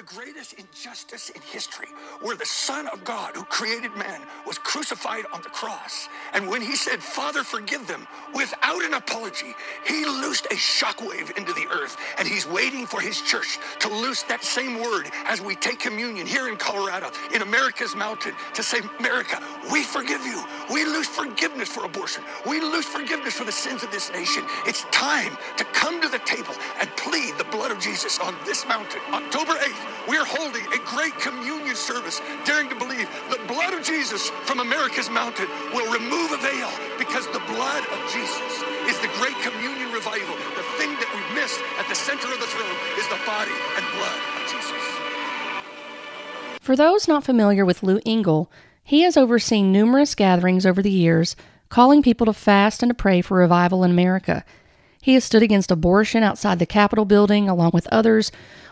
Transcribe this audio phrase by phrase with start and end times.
[0.00, 1.88] the greatest injustice in history,
[2.22, 6.08] where the Son of God, who created man, was crucified on the cross.
[6.32, 9.54] And when he said, Father, forgive them, without an apology,
[9.86, 11.98] he loosed a shockwave into the earth.
[12.18, 16.26] And he's waiting for his church to loose that same word as we take communion
[16.26, 19.38] here in Colorado, in America's mountain, to say, America,
[19.70, 20.42] we forgive you.
[20.72, 22.24] We lose forgiveness for abortion.
[22.48, 24.44] We lose forgiveness for the sins of this nation.
[24.64, 28.66] It's time to come to the table and plead the blood of Jesus on this
[28.66, 29.00] mountain.
[29.12, 34.30] October 8th, we're holding a great communion service, daring to believe the blood of Jesus
[34.44, 38.52] from America's mountain will remove a veil because the blood of Jesus
[38.88, 40.34] is the great communion revival.
[40.56, 43.84] The thing that we've missed at the center of the throne is the body and
[43.96, 44.82] blood of Jesus.
[46.60, 48.50] For those not familiar with Lou Engle,
[48.82, 51.36] he has overseen numerous gatherings over the years,
[51.68, 54.44] calling people to fast and to pray for revival in America.
[55.00, 58.30] He has stood against abortion outside the Capitol building, along with others,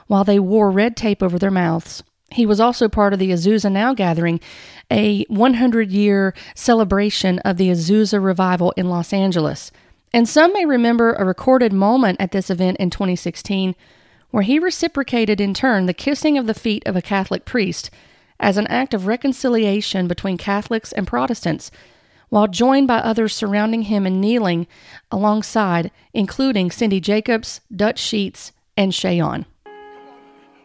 [0.08, 2.02] while they wore red tape over their mouths.
[2.30, 4.40] He was also part of the Azusa Now gathering,
[4.90, 9.70] a 100 year celebration of the Azusa revival in Los Angeles.
[10.12, 13.74] And some may remember a recorded moment at this event in 2016
[14.30, 17.90] where he reciprocated in turn the kissing of the feet of a Catholic priest
[18.38, 21.70] as an act of reconciliation between Catholics and Protestants
[22.28, 24.66] while joined by others surrounding him and kneeling
[25.10, 29.46] alongside, including Cindy Jacobs, Dutch Sheets, and Che Ahn.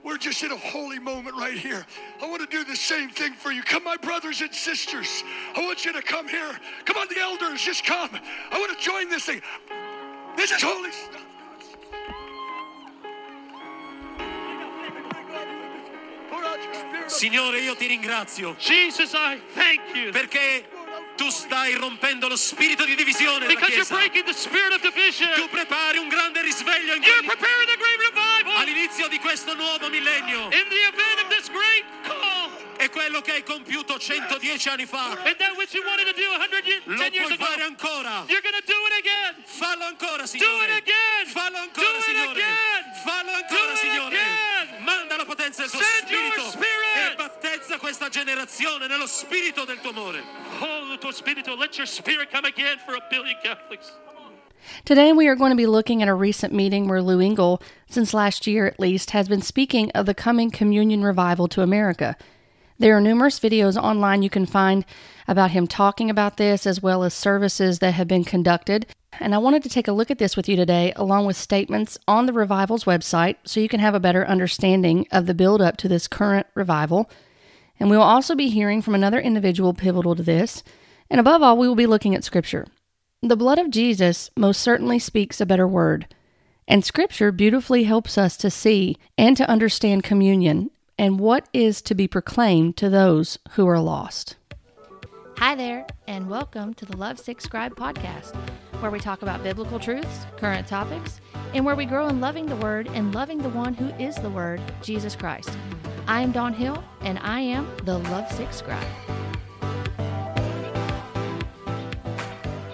[0.04, 1.86] We're just in a holy moment right here.
[2.22, 3.64] I want to do the same thing for you.
[3.64, 5.24] Come, my brothers and sisters.
[5.56, 6.60] I want you to come here.
[6.84, 8.10] Come on, the elders, just come.
[8.52, 9.42] I want to join this thing.
[10.36, 11.22] This is holy stuff.
[17.08, 20.12] Signore, io ti ringrazio Jesus, I thank you.
[20.12, 20.66] perché
[21.16, 25.30] tu stai rompendo lo spirito di divisione della Because you're breaking the spirit of division.
[25.36, 28.43] Tu prepari un grande risveglio in You're preparing a great revival.
[28.56, 30.44] All'inizio di questo nuovo millennio.
[30.52, 32.52] In the event of this great call.
[32.78, 35.12] È quello che hai compiuto 110 anni fa.
[35.24, 37.46] And that which you wanted to do 100 years, Lo 10 years puoi ago.
[37.46, 38.26] fare ancora.
[38.28, 39.44] You're to do it again.
[39.46, 40.66] Fallo ancora, Do Signore.
[40.66, 41.26] it again.
[41.28, 42.32] Fallo Do ancora, it Signore.
[42.32, 42.84] again.
[43.06, 44.16] Fallo Do ancora, it Signore.
[44.18, 44.84] again.
[44.84, 47.12] Manda la potenza del tuo Send spirito spirit.
[47.12, 50.24] e battezza questa generazione nello spirito del tuo amore.
[50.60, 53.94] Oh, tuo spirito, let your spirit come again for a billion Catholics.
[54.86, 58.14] Today, we are going to be looking at a recent meeting where Lou Engle, since
[58.14, 62.18] last year at least, has been speaking of the coming communion revival to America.
[62.80, 64.84] There are numerous videos online you can find
[65.28, 68.88] about him talking about this, as well as services that have been conducted.
[69.20, 71.98] And I wanted to take a look at this with you today, along with statements
[72.08, 75.78] on the revival's website, so you can have a better understanding of the build up
[75.78, 77.10] to this current revival.
[77.80, 80.64] And we will also be hearing from another individual pivotal to this.
[81.10, 82.66] And above all, we will be looking at Scripture.
[83.26, 86.14] The blood of Jesus most certainly speaks a better word,
[86.68, 91.96] and Scripture beautifully helps us to see and to understand communion and what is to
[91.96, 94.36] be proclaimed to those who are lost.
[95.38, 98.36] Hi there, and welcome to the Love Sick Scribe podcast,
[98.82, 101.22] where we talk about biblical truths, current topics,
[101.54, 104.30] and where we grow in loving the Word and loving the one who is the
[104.30, 105.50] Word, Jesus Christ.
[106.08, 108.86] I am Dawn Hill, and I am the Love Sick Scribe.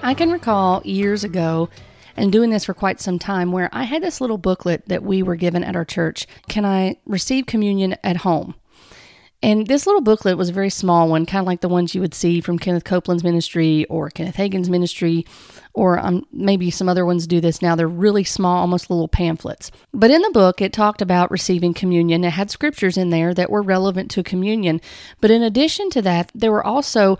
[0.01, 1.69] I can recall years ago
[2.15, 5.21] and doing this for quite some time where I had this little booklet that we
[5.21, 6.25] were given at our church.
[6.47, 8.55] Can I receive communion at home?
[9.41, 12.01] And this little booklet was a very small one, kind of like the ones you
[12.01, 15.25] would see from Kenneth Copeland's ministry or Kenneth Hagin's ministry,
[15.73, 17.73] or um, maybe some other ones do this now.
[17.73, 19.71] They're really small, almost little pamphlets.
[19.93, 22.25] But in the book, it talked about receiving communion.
[22.25, 24.81] It had scriptures in there that were relevant to communion.
[25.21, 27.17] But in addition to that, there were also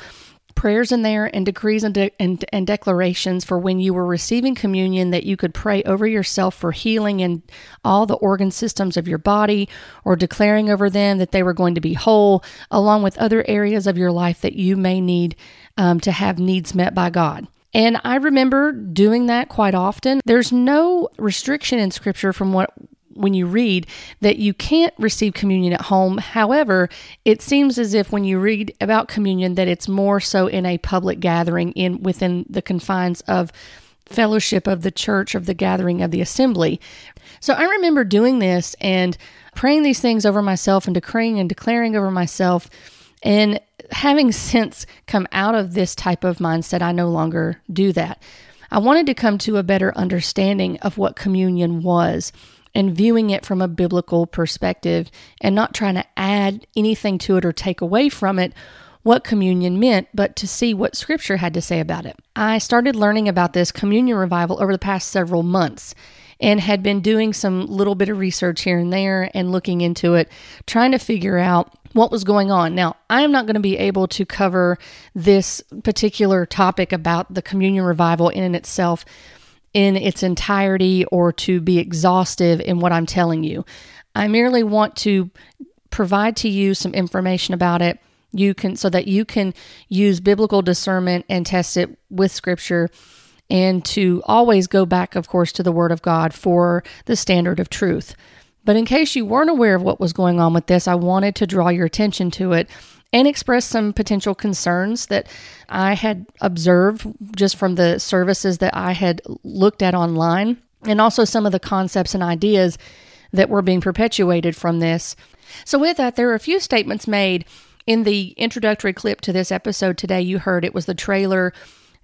[0.60, 4.54] prayers in there and decrees and, de- and, and declarations for when you were receiving
[4.54, 7.42] communion that you could pray over yourself for healing in
[7.86, 9.70] all the organ systems of your body
[10.04, 13.88] or declaring over them that they were going to be whole, along with other areas
[13.88, 15.34] of your life that you may need
[15.78, 17.48] um, to have needs met by God.
[17.74, 20.20] And I remember doing that quite often.
[20.26, 22.74] There's no restriction in scripture from what
[23.14, 23.88] when you read
[24.22, 26.18] that you can't receive communion at home.
[26.18, 26.90] However,
[27.26, 30.78] it seems as if when you read about communion that it's more so in a
[30.78, 33.52] public gathering in within the confines of
[34.06, 36.80] fellowship of the church of the gathering of the assembly.
[37.40, 39.18] So I remember doing this and
[39.56, 42.70] praying these things over myself and decreeing and declaring over myself
[43.22, 43.60] and
[43.92, 48.22] having since come out of this type of mindset, I no longer do that.
[48.72, 52.32] I wanted to come to a better understanding of what communion was
[52.76, 55.10] and viewing it from a biblical perspective
[55.42, 58.54] and not trying to add anything to it or take away from it
[59.02, 62.18] what communion meant, but to see what scripture had to say about it.
[62.36, 65.96] I started learning about this communion revival over the past several months.
[66.40, 70.16] and had been doing some little bit of research here and there and looking into
[70.16, 70.30] it,
[70.66, 72.76] trying to figure out what was going on.
[72.76, 74.78] Now, I am not going to be able to cover
[75.14, 79.04] this particular topic about the communion revival in and itself
[79.74, 83.66] in its entirety or to be exhaustive in what I'm telling you.
[84.16, 85.30] I merely want to
[85.90, 88.00] provide to you some information about it
[88.32, 89.54] you can so that you can
[89.88, 92.90] use biblical discernment and test it with scripture
[93.50, 97.60] and to always go back of course to the word of God for the standard
[97.60, 98.16] of truth.
[98.66, 101.36] But in case you weren't aware of what was going on with this, I wanted
[101.38, 102.70] to draw your attention to it
[103.12, 105.28] and express some potential concerns that
[105.68, 111.26] I had observed just from the services that I had looked at online, and also
[111.26, 112.78] some of the concepts and ideas
[113.32, 115.16] that were being perpetuated from this.
[115.66, 117.46] So, with that, there are a few statements made
[117.88, 120.22] in the introductory clip to this episode today.
[120.22, 121.54] You heard it was the trailer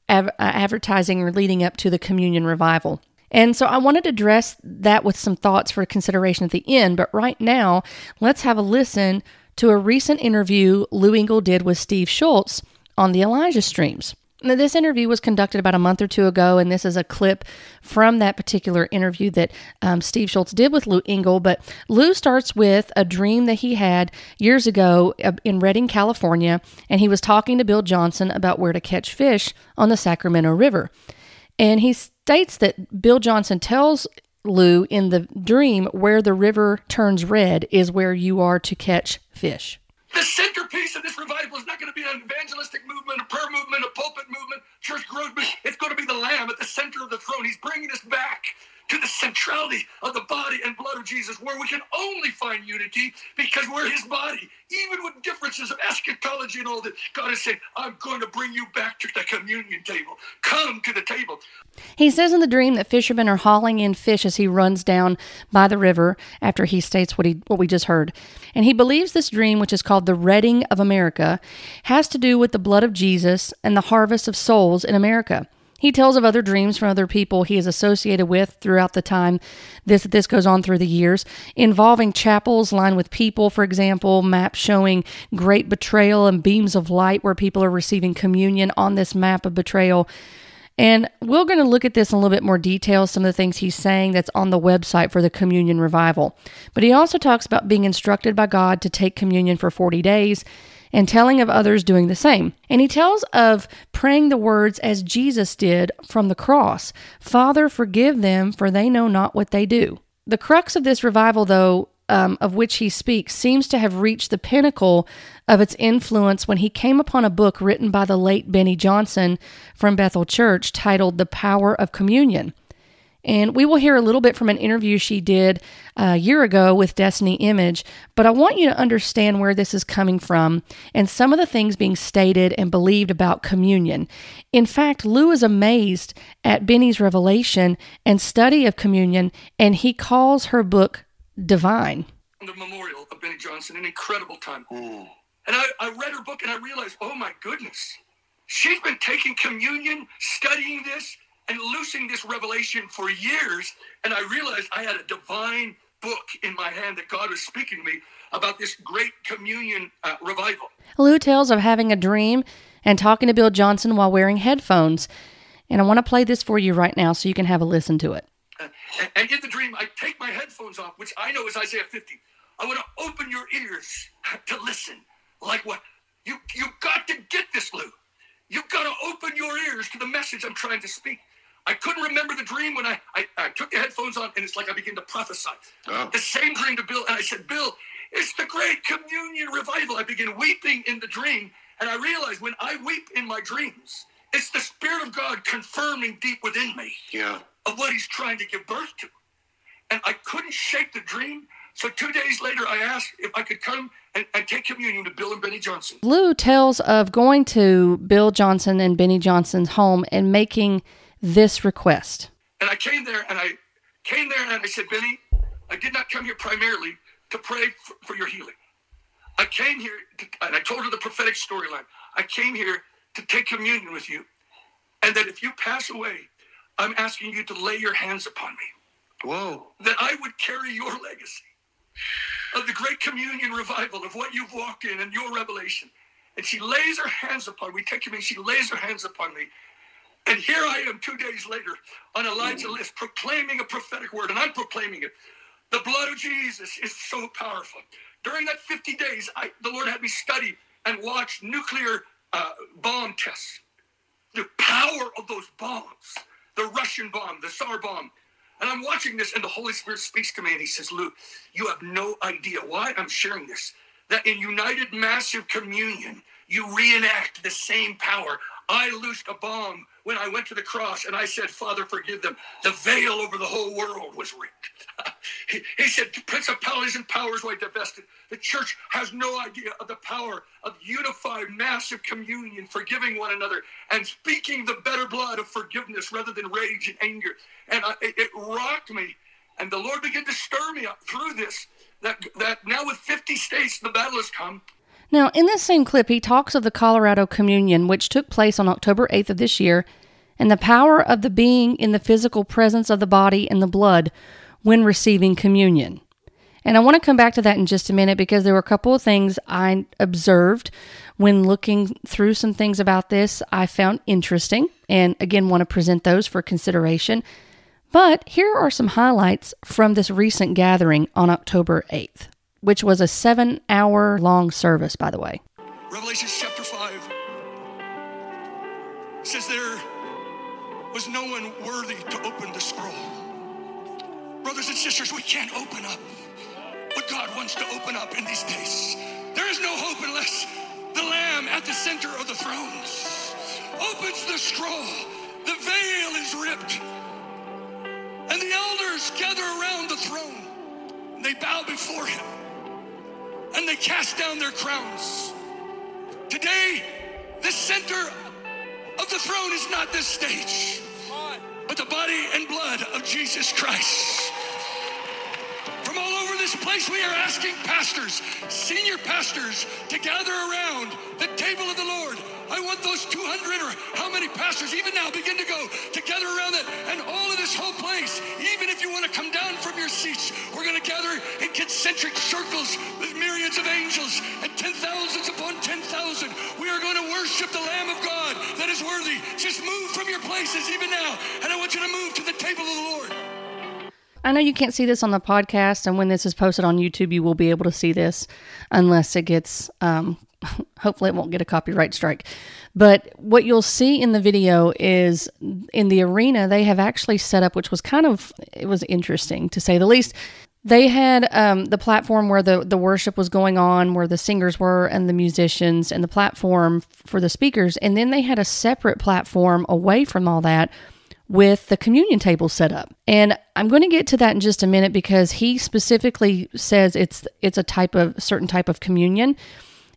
[0.10, 3.02] av- uh, advertising leading up to the communion revival.
[3.32, 6.98] And so I wanted to address that with some thoughts for consideration at the end.
[6.98, 7.84] But right now,
[8.20, 9.24] let's have a listen
[9.58, 12.62] to a recent interview Lou Engle did with Steve Shultz
[12.98, 14.16] on the Elijah Streams.
[14.44, 17.04] Now, this interview was conducted about a month or two ago, and this is a
[17.04, 17.46] clip
[17.82, 21.40] from that particular interview that um, Steve Shultz did with Lou Engle.
[21.40, 26.62] But Lou starts with a dream that he had years ago uh, in Redding, California,
[26.90, 30.52] and he was talking to Bill Johnson about where to catch fish on the Sacramento
[30.52, 30.92] River.
[31.58, 34.06] And he states that Bill Johnson tells
[34.46, 39.20] Lou in the dream where the river turns red is where you are to catch
[39.32, 39.80] fish.
[40.14, 43.50] The centerpiece of this revival is not going to be an evangelistic movement, a prayer
[43.52, 45.50] movement, a pulpit movement, church growth movement.
[45.66, 47.44] It's going to be the Lamb at the center of the throne.
[47.44, 48.46] He's bringing us back
[48.90, 52.68] to the centrality of the body and blood of Jesus, where we can only find
[52.68, 54.50] unity because we're his body.
[54.72, 58.54] Even with differences of eschatology and all that, God is saying, I'm going to bring
[58.54, 60.14] you back to the communion table.
[60.42, 61.40] Come to the table.
[61.96, 65.18] He says in the dream that fishermen are hauling in fish as he runs down
[65.52, 68.14] by the river after he states what he what we just heard.
[68.54, 71.40] And he believes this dream, which is called the Redding of America,
[71.84, 75.48] has to do with the blood of Jesus and the harvest of souls in America.
[75.80, 79.40] He tells of other dreams from other people he is associated with throughout the time
[79.86, 81.26] this this goes on through the years,
[81.56, 85.04] involving chapels lined with people, for example, maps showing
[85.36, 89.54] great betrayal and beams of light where people are receiving communion on this map of
[89.54, 90.08] betrayal.
[90.78, 93.30] And we're going to look at this in a little bit more detail, some of
[93.30, 96.38] the things he's saying that's on the website for the communion revival.
[96.74, 100.44] But he also talks about being instructed by God to take communion for 40 days
[100.96, 102.54] and telling of others doing the same.
[102.70, 108.22] And he tells of praying the words as Jesus did from the cross Father, forgive
[108.22, 110.00] them, for they know not what they do.
[110.26, 114.32] The crux of this revival, though, um, of which he speaks, seems to have reached
[114.32, 115.06] the pinnacle
[115.50, 119.38] of its influence when he came upon a book written by the late Beni Johnson
[119.76, 122.54] from Bethel Church titled The Power of Communion.
[123.26, 125.62] And we will hear a little bit from an interview she did
[125.98, 127.84] uh, a year ago with Destiny Image,
[128.14, 130.62] but I want you to understand where this is coming from
[130.94, 134.08] and some of the things being stated and believed about communion.
[134.54, 136.14] In fact, Lou is amazed
[136.44, 141.06] at Beni's revelation and study of communion, and he calls her book
[141.44, 142.06] divine.
[142.40, 144.66] The memorial of Beni Johnson, an incredible time.
[144.72, 145.08] And
[145.48, 147.96] I, I read her book and I realized, oh my goodness,
[148.46, 153.74] she's been taking communion, studying this, and loosing this revelation for years.
[154.04, 157.80] And I realized I had a divine book in my hand that God was speaking
[157.80, 158.00] to me
[158.32, 160.68] about this great communion uh, revival.
[160.98, 162.44] Lou tells of having a dream
[162.84, 165.08] and talking to Bill Johnson while wearing headphones.
[165.70, 167.66] And I want to play this for you right now so you can have a
[167.66, 168.28] listen to it.
[168.60, 168.68] Uh,
[169.16, 172.20] and, in the dream, I take my headphones off, which I know is Isaiah 50.
[172.60, 174.10] I want to open your ears
[174.46, 174.96] to listen.
[175.42, 175.82] Like what?
[176.26, 177.92] You you've got to get this, Lou.
[178.48, 181.20] You've got to open your ears to the message I'm trying to speak.
[181.68, 184.56] I couldn't remember the dream when I, I, I took the headphones on, and it's
[184.56, 185.50] like I began to prophesy.
[185.88, 186.10] Oh.
[186.14, 187.76] The same dream to Bill, and I said, Bill,
[188.12, 189.98] it's the great communion revival.
[189.98, 194.06] I began weeping in the dream, and I realized when I weep in my dreams,
[194.34, 197.40] it's the Spirit of God confirming deep within me Yeah.
[197.66, 199.08] of what He's trying to give birth to.
[199.90, 201.48] And I couldn't shake the dream.
[201.74, 205.12] So two days later, I asked if I could come and, and take communion to
[205.12, 205.98] Bill and Beni Johnson.
[206.04, 210.82] Lou tells of going to Bill Johnson and Beni Johnson's home and making
[211.26, 212.30] this request.
[212.62, 213.54] And I came there and I
[214.04, 215.20] came there and I said, Beni,
[215.70, 216.94] I did not come here primarily
[217.32, 218.54] to pray for, for your healing.
[219.40, 221.86] I came here to, and I told her the prophetic storyline.
[222.16, 222.84] I came here
[223.16, 224.24] to take communion with you.
[225.02, 226.16] And that if you pass away,
[226.78, 229.30] I'm asking you to lay your hands upon me.
[229.30, 229.68] Whoa.
[229.84, 231.44] That I would carry your legacy
[232.56, 235.90] of the great communion revival of what you've walked in and your revelation.
[236.38, 237.76] And she lays her hands upon me.
[237.76, 238.24] We take communion.
[238.24, 239.46] She lays her hands upon me.
[240.28, 241.74] And here I am two days later
[242.16, 245.12] on Elijah list proclaiming a prophetic word, and I'm proclaiming it.
[245.72, 247.82] The blood of Jesus is so powerful.
[248.24, 250.56] During that 50 days, I, the Lord had me study
[250.86, 252.04] and watch nuclear
[252.34, 252.52] uh,
[252.82, 253.60] bomb tests.
[254.36, 256.16] The power of those bombs,
[256.58, 258.12] the Russian bomb, the Tsar bomb.
[258.62, 261.14] And I'm watching this, and the Holy Spirit speaks to me, and He says, Luke,
[261.54, 263.74] you have no idea why I'm sharing this.
[264.10, 268.40] That in United Massive Communion, you reenact the same power.
[268.68, 272.22] I loosed a bomb when I went to the cross and I said, Father, forgive
[272.22, 272.36] them.
[272.64, 275.14] The veil over the whole world was ripped.
[275.50, 278.06] he, he, said, Principalities and powers were divested.
[278.30, 283.62] The church has no idea of the power of unified, massive communion, forgiving one another,
[283.92, 287.32] and speaking the better blood of forgiveness rather than rage and anger.
[287.68, 289.16] And I, it, it rocked me.
[289.60, 291.68] And the Lord began to stir me up through this.
[292.02, 294.62] That, that now with 50 states, the battle has come.
[295.12, 298.68] Now, in this same clip, he talks of the Colorado Communion, which took place on
[298.68, 299.86] October 8th of this year,
[300.38, 303.68] and the power of the being in the physical presence of the body and the
[303.68, 304.12] blood
[304.64, 306.02] when receiving communion.
[306.66, 308.60] And I want to come back to that in just a minute because there were
[308.60, 310.72] a couple of things I observed
[311.18, 316.04] when looking through some things about this I found interesting, and again, want to present
[316.04, 317.24] those for consideration.
[317.92, 322.28] But here are some highlights from this recent gathering on October 8th
[322.62, 325.42] which was a seven hour long service, by the way.
[325.92, 327.10] Revelation chapter 5
[329.24, 329.80] says there
[330.94, 332.94] was no one worthy to open the scroll.
[334.44, 336.00] Brothers and sisters, we can't open up
[336.94, 338.96] what God wants to open up in these days.
[339.36, 340.46] There is no hope unless
[340.94, 343.34] the Lamb at the center of the thrones
[343.80, 344.86] opens the scroll.
[345.46, 346.82] The veil is ripped.
[348.32, 351.22] And the elders gather around the throne.
[351.22, 352.35] They bow before him
[353.56, 355.34] and they cast down their crowns.
[356.30, 356.84] Today,
[357.42, 358.10] the center
[359.00, 360.82] of the throne is not this stage,
[361.68, 364.32] but the body and blood of Jesus Christ.
[365.84, 371.28] From all over this place, we are asking pastors, senior pastors, to gather around the
[371.36, 372.18] table of the Lord
[372.50, 373.18] I want those 200
[373.66, 377.38] or how many pastors, even now, begin to go together around that and all of
[377.38, 378.22] this whole place.
[378.38, 381.50] Even if you want to come down from your seats, we're going to gather in
[381.54, 385.90] concentric circles with myriads of angels and 10,000s upon 10,000.
[386.62, 389.18] We are going to worship the Lamb of God that is worthy.
[389.38, 391.18] Just move from your places even now.
[391.42, 393.12] And I want you to move to the table of the Lord.
[394.26, 396.78] I know you can't see this on the podcast, and when this is posted on
[396.78, 398.28] YouTube, you will be able to see this
[398.72, 400.18] unless it gets um,
[400.80, 402.26] hopefully it won't get a copyright strike.
[402.76, 405.30] But what you'll see in the video is
[405.74, 409.50] in the arena, they have actually set up, which was kind of, it was interesting
[409.50, 410.14] to say the least.
[410.64, 414.60] They had um, the platform where the, the worship was going on, where the singers
[414.60, 417.78] were and the musicians, and the platform for the speakers.
[417.78, 420.72] And then they had a separate platform away from all that
[421.28, 422.94] with the communion table set up.
[423.08, 426.96] And I'm going to get to that in just a minute because he specifically says
[426.96, 429.36] it's it's a type of certain type of communion.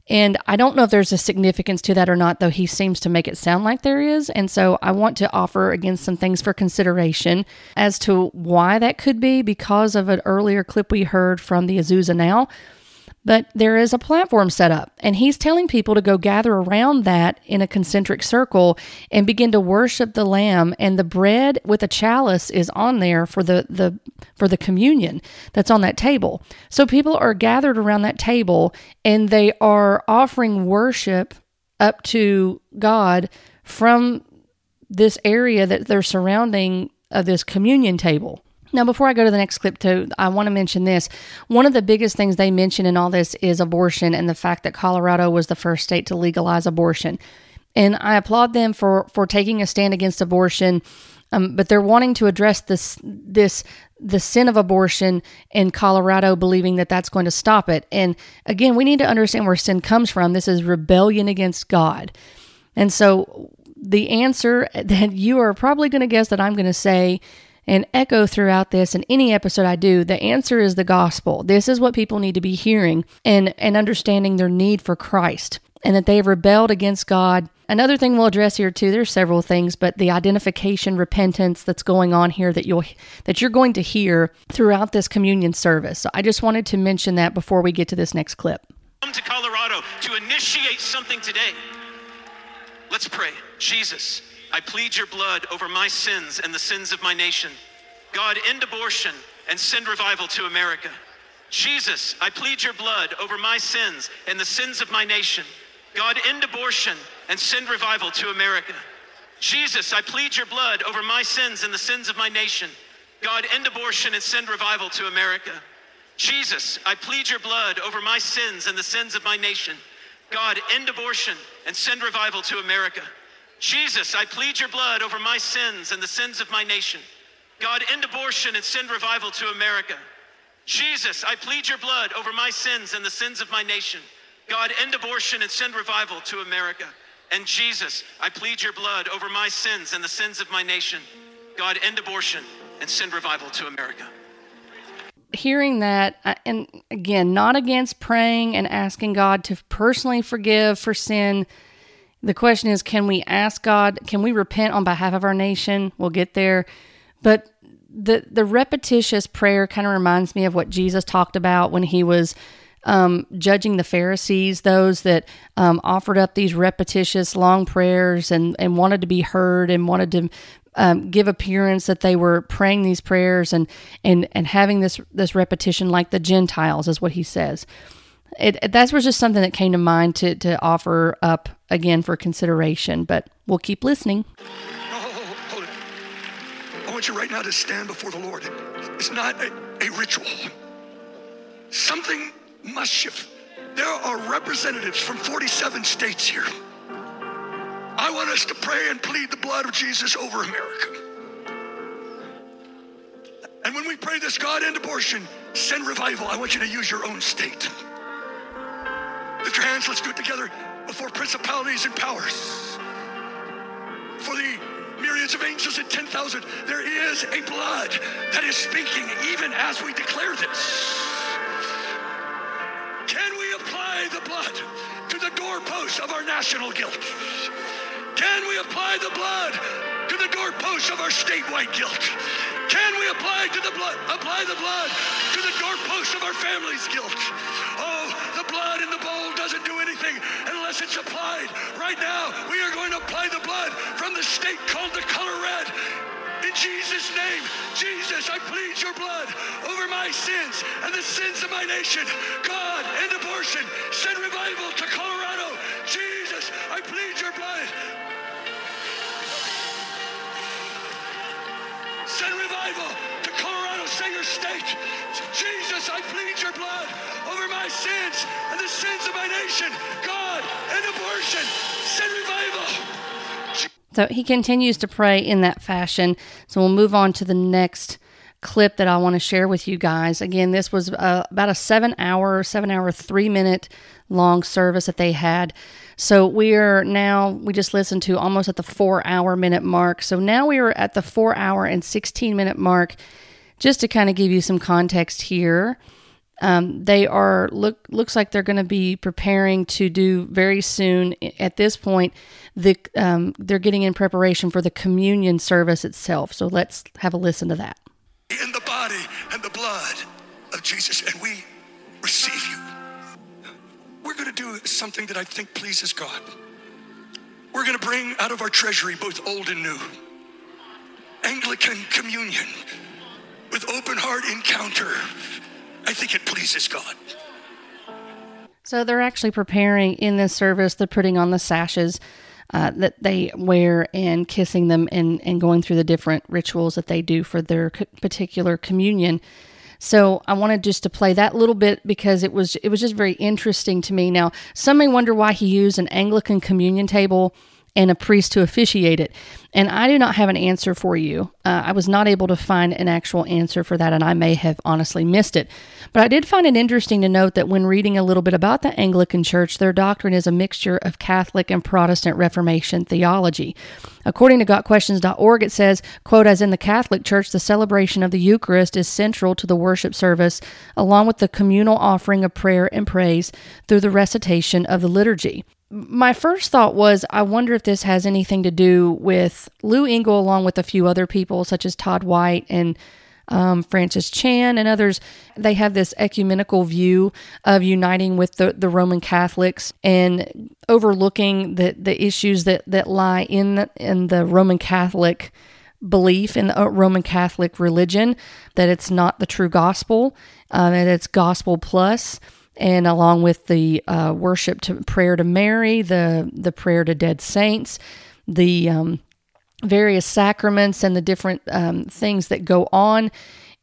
[0.09, 3.01] And I don't know if there's a significance to that or not, though he seems
[3.01, 4.31] to make it sound like there is.
[4.31, 7.45] And so I want to offer again some things for consideration
[7.77, 11.79] as to why that could be because of an earlier clip we heard from the
[11.79, 12.49] Azusa Now
[13.29, 17.05] but there is a platform set up, and he's telling people to go gather around
[17.05, 18.79] that in a concentric circle
[19.11, 20.75] and begin to worship the Lamb.
[20.79, 24.01] And the bread with a chalice is on there for the, the
[24.35, 25.21] for the communion
[25.53, 26.43] that's on that table.
[26.71, 31.35] So people are gathered around that table and they are offering worship
[31.79, 33.29] up to God
[33.63, 34.25] from
[34.89, 38.43] this area that they're surrounding of this communion table.
[38.73, 41.09] Now, before I go to the next clip, too, I want to mention this.
[41.47, 44.63] One of the biggest things they mention in all this is abortion and the fact
[44.65, 47.19] that Colorado was the first state to legalize abortion.
[47.75, 50.83] And I applaud them for for taking a stand against abortion.
[51.31, 53.63] Um, but they're wanting to address this this
[54.01, 57.87] the sin of abortion in Colorado, believing that that's going to stop it.
[57.93, 60.33] And again, we need to understand where sin comes from.
[60.33, 62.13] This is rebellion against God.
[62.77, 66.73] And so the answer that you are probably going to guess that I'm going to
[66.73, 67.21] say
[67.69, 71.43] and echo throughout this and any episode I do, the answer is the gospel.
[71.43, 75.61] This is what people need to be hearing and, and understanding their need for Christ
[75.85, 77.49] and that they have rebelled against God.
[77.69, 82.15] Another thing we'll address here too, there's several things, but the identification repentance that's going
[82.15, 82.85] on here that you'll
[83.25, 85.99] that you're going to hear throughout this communion service.
[85.99, 88.63] So I just wanted to mention that before we get to this next clip.
[89.03, 91.53] Come to Colorado to initiate something today.
[92.91, 93.31] Let's pray.
[93.59, 97.51] Jesus, I plead your blood over my sins and the sins of my nation.
[98.13, 99.13] God, end abortion
[99.49, 100.91] and send revival to America.
[101.51, 105.45] Jesus, I plead your blood over my sins and the sins of my nation.
[105.95, 106.97] God, end abortion
[107.29, 108.75] and send revival to America.
[109.41, 112.69] Jesus, I plead your blood over my sins and the sins of my nation.
[113.23, 115.53] God, end abortion and send revival to America.
[116.17, 119.77] Jesus, I plead your blood over my sins and the sins of my nation.
[120.31, 121.37] God, end abortion
[121.67, 123.03] and send revival to America.
[123.59, 127.01] Jesus, I plead your blood over my sins and the sins of my nation.
[127.61, 129.95] God, end abortion and send revival to America.
[130.65, 134.01] Jesus, I plead your blood over my sins and the sins of my nation.
[134.49, 136.85] God, end abortion and send revival to America.
[137.33, 141.01] And Jesus, I plead your blood over my sins and the sins of my nation.
[141.57, 142.45] God, end abortion
[142.81, 144.07] and send revival to America.
[145.33, 150.95] Hearing that, uh, and again, not against praying and asking God to personally forgive for
[150.95, 151.47] sin.
[152.23, 155.93] The question is, can we ask God, can we repent on behalf of our nation?
[155.99, 156.67] We'll get there.
[157.23, 157.51] But
[157.89, 162.03] the the repetitious prayer kind of reminds me of what Jesus talked about when he
[162.03, 162.35] was
[162.85, 168.77] um, judging the Pharisees, those that um, offered up these repetitious long prayers and, and
[168.77, 170.29] wanted to be heard and wanted to
[170.77, 173.69] um, give appearance that they were praying these prayers and,
[174.05, 177.67] and, and having this, this repetition like the Gentiles, is what he says.
[178.39, 182.17] It, that was just something that came to mind to, to offer up again for
[182.17, 184.25] consideration, but we'll keep listening.
[184.39, 185.71] Oh, hold it.
[186.87, 188.49] I want you right now to stand before the Lord.
[188.95, 190.27] It's not a, a ritual.
[191.71, 192.33] Something
[192.63, 193.29] must shift.
[193.75, 196.45] There are representatives from 47 states here.
[196.91, 201.09] I want us to pray and plead the blood of Jesus over America.
[203.65, 206.91] And when we pray this, God end abortion, send revival, I want you to use
[206.91, 207.69] your own state.
[209.49, 210.51] Lift your hands, let's do it together
[210.87, 212.77] before principalities and powers.
[214.21, 214.61] For the
[215.01, 217.89] myriads of angels and 10,000, there is a blood
[218.37, 221.01] that is speaking even as we declare this.
[223.09, 224.53] Can we apply the blood
[225.09, 227.01] to the doorposts of our national guilt?
[228.21, 229.57] Can we apply the blood
[230.13, 232.05] to the doorposts of our statewide guilt?
[232.69, 234.93] Can we apply to the blood apply the blood
[235.33, 237.17] to the doorposts of our family's guilt?
[238.49, 240.17] Blood in the bowl doesn't do anything
[240.49, 241.49] unless it's applied.
[241.79, 245.37] Right now, we are going to apply the blood from the state called the color
[245.43, 245.67] red
[246.49, 247.43] in Jesus' name,
[247.75, 249.29] Jesus, I plead your blood
[249.69, 252.07] over my sins and the sins of my nation.
[252.43, 253.61] God, end abortion.
[253.93, 255.59] Send revival to Colorado.
[255.85, 257.69] Jesus, I plead your blood.
[262.07, 263.18] Send revival
[264.13, 264.77] your state.
[265.33, 266.89] Jesus, I plead your blood
[267.33, 269.69] over my sins and the sins of my nation.
[270.05, 271.45] God, end abortion.
[271.85, 272.67] Send revival.
[273.95, 276.17] So he continues to pray in that fashion.
[276.47, 277.99] So we'll move on to the next
[278.41, 280.21] clip that I want to share with you guys.
[280.21, 283.69] Again, this was uh, about a seven hour, seven hour, three minute
[284.11, 285.53] long service that they had.
[285.97, 290.03] So we are now, we just listened to almost at the four hour minute mark.
[290.03, 292.95] So now we are at the four hour and 16 minute mark.
[293.59, 295.79] Just to kind of give you some context here.
[296.41, 301.17] Um, they are look looks like they're going to be preparing to do very soon.
[301.41, 302.15] At this point,
[302.55, 306.33] the um, they're getting in preparation for the communion service itself.
[306.33, 307.79] So let's have a listen to that.
[308.31, 309.97] In the body and the blood
[310.53, 311.45] of Jesus, and we
[312.03, 312.59] receive you.
[314.05, 316.23] We're going to do something that I think pleases God.
[317.53, 319.79] We're going to bring out of our treasury both old and new
[321.25, 322.47] Anglican communion
[323.59, 324.93] with open heart encounter.
[325.85, 326.95] I think it pleases God.
[328.63, 331.99] So they're actually preparing in this service, they're putting on the sashes
[332.53, 336.87] uh, that they wear and kissing them and, and going through the different rituals that
[336.87, 339.21] they do for their particular communion.
[339.81, 342.95] So I wanted just to play that little bit because it was it was just
[342.95, 344.11] very interesting to me.
[344.11, 347.35] Now, some may wonder why he used an Anglican communion table
[347.79, 349.13] and a priest to officiate it.
[349.55, 351.31] And I do not have an answer for you.
[351.45, 354.35] Uh, I was not able to find an actual answer for that, and I may
[354.35, 355.49] have honestly missed it.
[355.93, 358.63] But I did find it interesting to note that when reading a little bit about
[358.63, 363.55] the Anglican Church, their doctrine is a mixture of Catholic and Protestant Reformation theology.
[364.05, 368.21] According to GotQuestions.org, it says, quote, as in the Catholic Church, the celebration of the
[368.21, 370.41] Eucharist is central to the worship service,
[370.77, 373.31] along with the communal offering of prayer and praise
[373.69, 378.07] through the recitation of the liturgy my first thought was I wonder if this has
[378.07, 382.03] anything to do with Lou Engle, along with a few other people, such as Todd
[382.03, 382.79] White and
[383.29, 385.01] um, Francis Chan and others.
[385.37, 387.13] They have this ecumenical view
[387.45, 393.25] of uniting with the, the Roman Catholics and overlooking the, the issues that, that lie
[393.25, 395.33] in the, in the Roman Catholic
[395.87, 398.17] belief in the Roman Catholic religion,
[398.57, 400.17] that it's not the true gospel,
[400.51, 402.19] uh, that it's gospel plus
[402.59, 407.21] and along with the uh, worship to prayer to Mary, the the prayer to dead
[407.21, 407.79] saints,
[408.27, 409.01] the um,
[409.65, 413.11] various sacraments and the different um, things that go on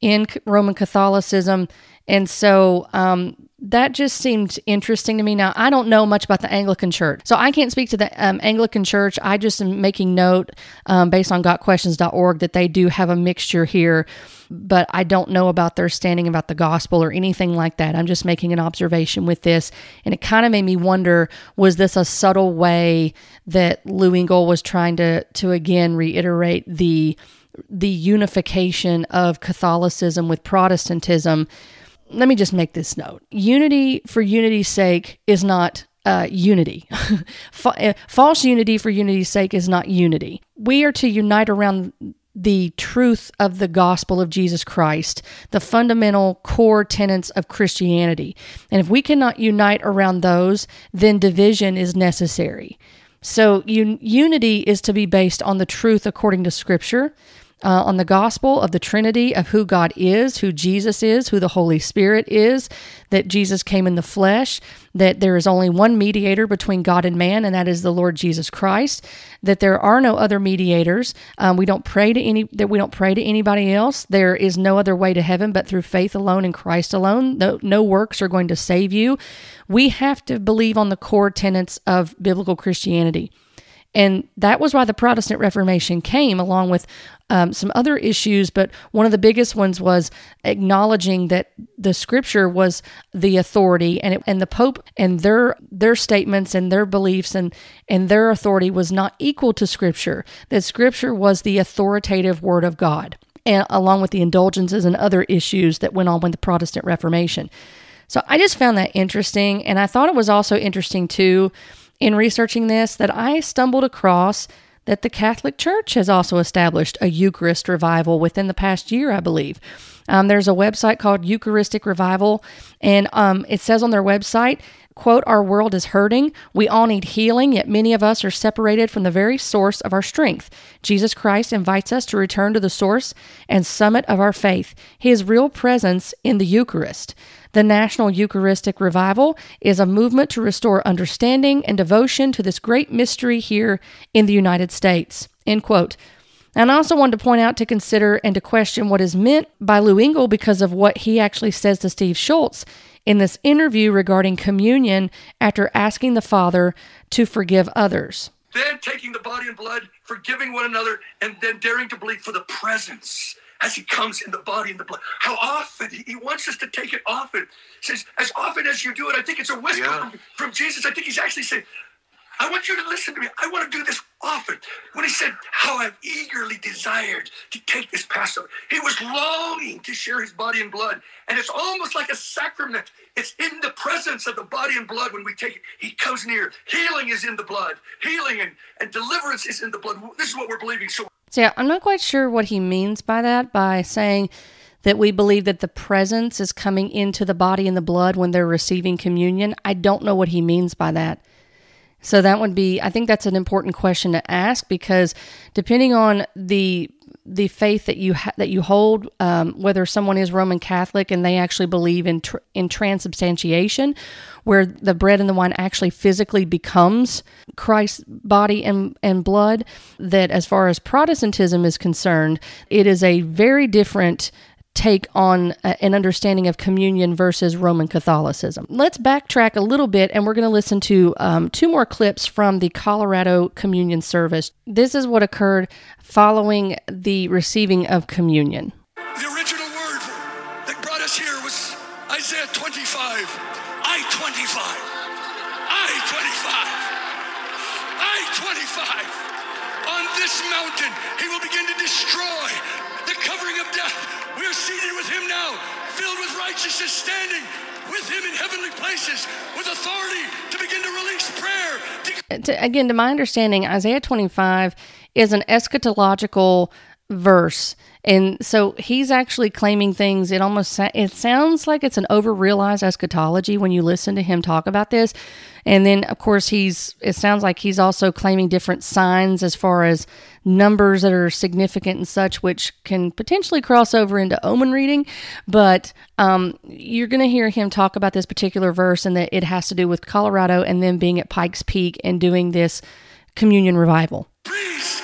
[0.02, 1.68] in Roman Catholicism.
[2.08, 5.34] And so um, that just seemed interesting to me.
[5.34, 8.12] Now, I don't know much about the Anglican Church, so I can't speak to the
[8.24, 9.18] um, Anglican Church.
[9.24, 10.52] I just am making note
[10.86, 14.06] um, based on gotquestions.org that they do have a mixture here,
[14.52, 17.96] but I don't know about their standing about the gospel or anything like that.
[17.96, 19.72] I'm just making an observation with this,
[20.06, 23.14] and it kind of made me wonder was this a subtle way
[23.48, 27.18] that Lou Engle was trying to, to again reiterate the
[27.70, 31.48] the unification of Catholicism with Protestantism
[32.10, 36.88] let me just make this note unity for unity's sake is not uh, unity.
[37.66, 40.40] Uh, false unity for unity's sake is not unity.
[40.56, 41.94] We are to unite around
[42.36, 48.36] the truth of the gospel of Jesus Christ, the fundamental core tenets of Christianity.
[48.70, 52.78] And if we cannot unite around those, then division is necessary.
[53.22, 57.16] So, un- unity is to be based on the truth according to Scripture
[57.64, 61.40] uh, on the gospel of the Trinity, of who God is, who Jesus is, who
[61.40, 62.70] the Holy Spirit is,
[63.12, 64.60] that Jesus came in the flesh,
[64.94, 68.16] that there is only one mediator between God and man, and that is the Lord
[68.16, 69.08] Jesus Christ.
[69.42, 71.14] That there are no other mediators.
[71.38, 72.44] Um, we don't pray to any.
[72.52, 74.06] That we don't pray to anybody else.
[74.06, 77.38] There is no other way to heaven but through faith alone in Christ alone.
[77.38, 79.18] No, no works are going to save you.
[79.68, 83.32] We have to believe on the core tenets of biblical Christianity.
[83.96, 86.86] And that was why the Protestant Reformation came, along with
[87.30, 88.50] um, some other issues.
[88.50, 90.12] But one of the biggest ones was
[90.44, 95.96] acknowledging that the Scripture was the authority, and it, and the Pope and their their
[95.96, 97.56] statements and their beliefs and
[97.88, 100.26] and their authority was not equal to Scripture.
[100.50, 105.24] That Scripture was the authoritative Word of God, and along with the indulgences and other
[105.24, 107.50] issues that went on with the Protestant Reformation.
[108.08, 111.52] So I just found that interesting, and I thought it was also interesting too
[112.00, 114.48] in researching this that I stumbled across
[114.86, 119.20] that the Catholic Church has also established a Eucharist revival within the past year, I
[119.20, 119.60] believe.
[120.08, 122.44] Um, there's a website called Eucharistic Revival,
[122.80, 124.60] and um, it says on their website,
[124.96, 126.32] quote, Our world is hurting.
[126.54, 129.94] We all need healing, yet many of us are separated from the very source of
[129.94, 130.50] our strength.
[130.82, 133.14] Jesus Christ invites us to return to the source
[133.48, 137.14] and summit of our faith, his real presence in the Eucharist.
[137.52, 142.92] The National Eucharistic Revival is a movement to restore understanding and devotion to this great
[142.92, 143.80] mystery here
[144.14, 145.28] in the United States.
[145.46, 145.98] End quote.
[146.58, 149.50] And I also wanted to point out to consider and to question what is meant
[149.60, 152.64] by Lou Engle because of what he actually says to Steve Shultz
[153.06, 156.74] in this interview regarding communion after asking the Father
[157.12, 158.32] to forgive others.
[158.54, 162.32] Then taking the body and blood, forgiving one another, and then daring to believe for
[162.32, 165.02] the presence as he comes in the body and the blood.
[165.20, 167.48] How often he wants us to take it often.
[167.82, 170.10] He says, as often as you do it, I think it's a whisper yeah.
[170.10, 170.86] from, from Jesus.
[170.86, 171.64] I think he's actually saying,
[172.40, 173.28] I want you to listen to me.
[173.42, 174.58] I want to do this often.
[174.94, 179.94] When he said, How I've eagerly desired to take this Passover, he was longing to
[179.94, 181.02] share his body and blood.
[181.28, 182.92] And it's almost like a sacrament.
[183.16, 185.62] It's in the presence of the body and blood when we take it.
[185.80, 186.52] He comes near.
[186.68, 190.02] Healing is in the blood, healing and, and deliverance is in the blood.
[190.18, 190.90] This is what we're believing.
[190.90, 194.30] So, so yeah, I'm not quite sure what he means by that, by saying
[194.84, 198.32] that we believe that the presence is coming into the body and the blood when
[198.32, 199.56] they're receiving communion.
[199.66, 201.20] I don't know what he means by that.
[202.06, 205.16] So that would be I think that's an important question to ask because
[205.54, 206.90] depending on the
[207.26, 211.26] the faith that you ha- that you hold, um, whether someone is Roman Catholic and
[211.26, 213.96] they actually believe in tr- in transubstantiation,
[214.44, 217.24] where the bread and the wine actually physically becomes
[217.56, 219.66] Christ's body and and blood,
[219.98, 222.40] that as far as Protestantism is concerned,
[222.70, 224.30] it is a very different
[224.76, 228.68] take on an understanding of communion versus Roman Catholicism.
[228.70, 232.26] Let's backtrack a little bit and we're going to listen to um, two more clips
[232.28, 234.52] from the Colorado Communion Service.
[234.68, 238.74] This is what occurred following the receiving of communion.
[238.96, 239.65] The original
[256.56, 257.44] righteousness, standing
[257.90, 262.40] with him in heavenly places, with authority to begin to release prayer.
[262.44, 264.74] To, again, to my understanding, Isaiah 25
[265.16, 266.72] is an eschatological
[267.10, 270.32] verse and so he's actually claiming things.
[270.32, 274.68] It almost it sounds like it's an overrealized eschatology when you listen to him talk
[274.68, 275.12] about this.
[275.66, 279.84] And then of course he's it sounds like he's also claiming different signs as far
[279.84, 280.06] as
[280.46, 285.08] numbers that are significant and such which can potentially cross over into omen reading.
[285.48, 289.44] But um, you're going to hear him talk about this particular verse and that it
[289.44, 292.84] has to do with colorado and then being at pikes peak and doing this
[293.36, 294.30] communion revival.
[294.44, 295.02] Please,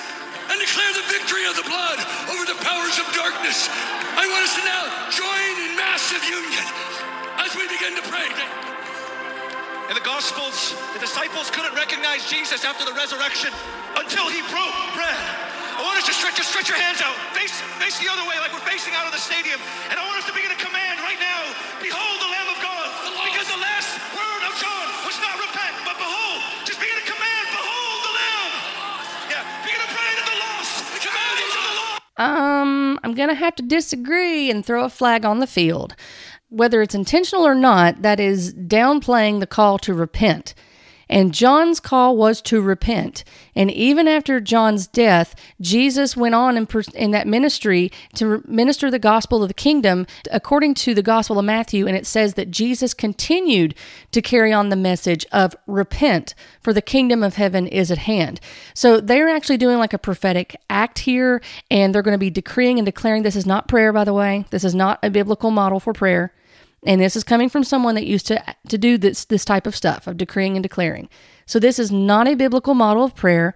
[10.42, 13.54] In the disciples couldn't recognize Jesus after the resurrection
[13.94, 15.14] until he broke bread.
[15.78, 17.14] I want us to stretch, just stretch your hands out.
[17.30, 19.62] Face, face the other way like we're facing out of the stadium.
[19.86, 21.46] And I want us to begin to command right now,
[21.78, 22.90] behold the Lamb of God.
[23.22, 26.42] Because the last word of John was not repent, but behold.
[26.66, 28.50] Just begin to command, behold the Lamb.
[29.30, 30.74] Yeah, begin to pray to the lost.
[31.06, 32.02] Command to the lost.
[32.18, 35.94] Um, I'm to have to disagree and throw a flag on the field.
[36.52, 40.54] Whether it's intentional or not, that is downplaying the call to repent.
[41.08, 43.22] And John's call was to repent.
[43.54, 48.98] And even after John's death, Jesus went on in, in that ministry to minister the
[48.98, 51.86] gospel of the kingdom according to the gospel of Matthew.
[51.86, 53.74] And it says that Jesus continued
[54.12, 58.40] to carry on the message of repent, for the kingdom of heaven is at hand.
[58.72, 62.78] So they're actually doing like a prophetic act here, and they're going to be decreeing
[62.78, 64.46] and declaring this is not prayer, by the way.
[64.48, 66.32] This is not a biblical model for prayer.
[66.84, 69.76] And this is coming from someone that used to to do this this type of
[69.76, 71.08] stuff of decreeing and declaring.
[71.46, 73.54] So this is not a biblical model of prayer.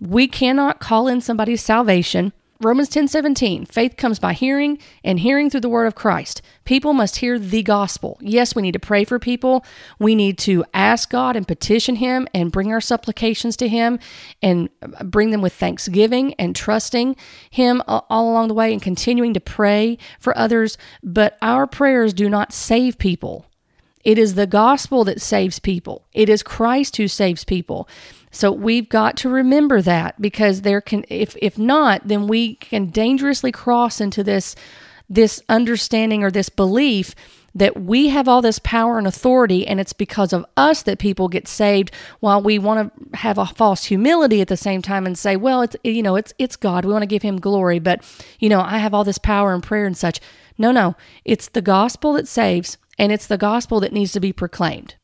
[0.00, 5.50] We cannot call in somebody's salvation Romans 10 17, faith comes by hearing, and hearing
[5.50, 6.40] through the word of Christ.
[6.64, 8.18] People must hear the gospel.
[8.22, 9.64] Yes, we need to pray for people.
[9.98, 13.98] We need to ask God and petition Him and bring our supplications to Him
[14.42, 14.70] and
[15.04, 17.16] bring them with thanksgiving and trusting
[17.50, 20.78] Him all along the way and continuing to pray for others.
[21.02, 23.46] But our prayers do not save people.
[24.06, 26.06] It is the gospel that saves people.
[26.12, 27.88] It is Christ who saves people.
[28.36, 32.90] So we've got to remember that because there can if if not then we can
[32.90, 34.54] dangerously cross into this
[35.08, 37.14] this understanding or this belief
[37.54, 41.28] that we have all this power and authority and it's because of us that people
[41.28, 45.16] get saved while we want to have a false humility at the same time and
[45.16, 46.84] say well it's you know it's it's God.
[46.84, 48.04] We want to give him glory but
[48.38, 50.20] you know I have all this power and prayer and such.
[50.58, 50.94] No no.
[51.24, 54.96] It's the gospel that saves and it's the gospel that needs to be proclaimed.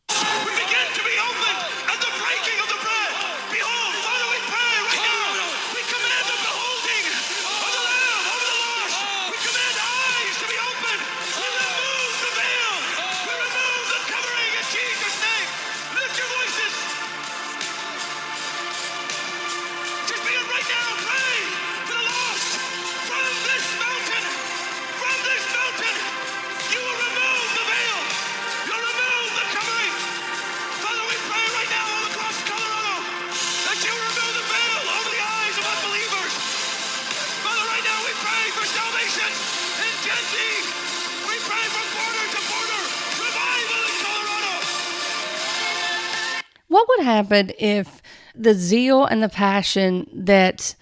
[47.16, 48.02] Happen if
[48.34, 50.74] the zeal and the passion that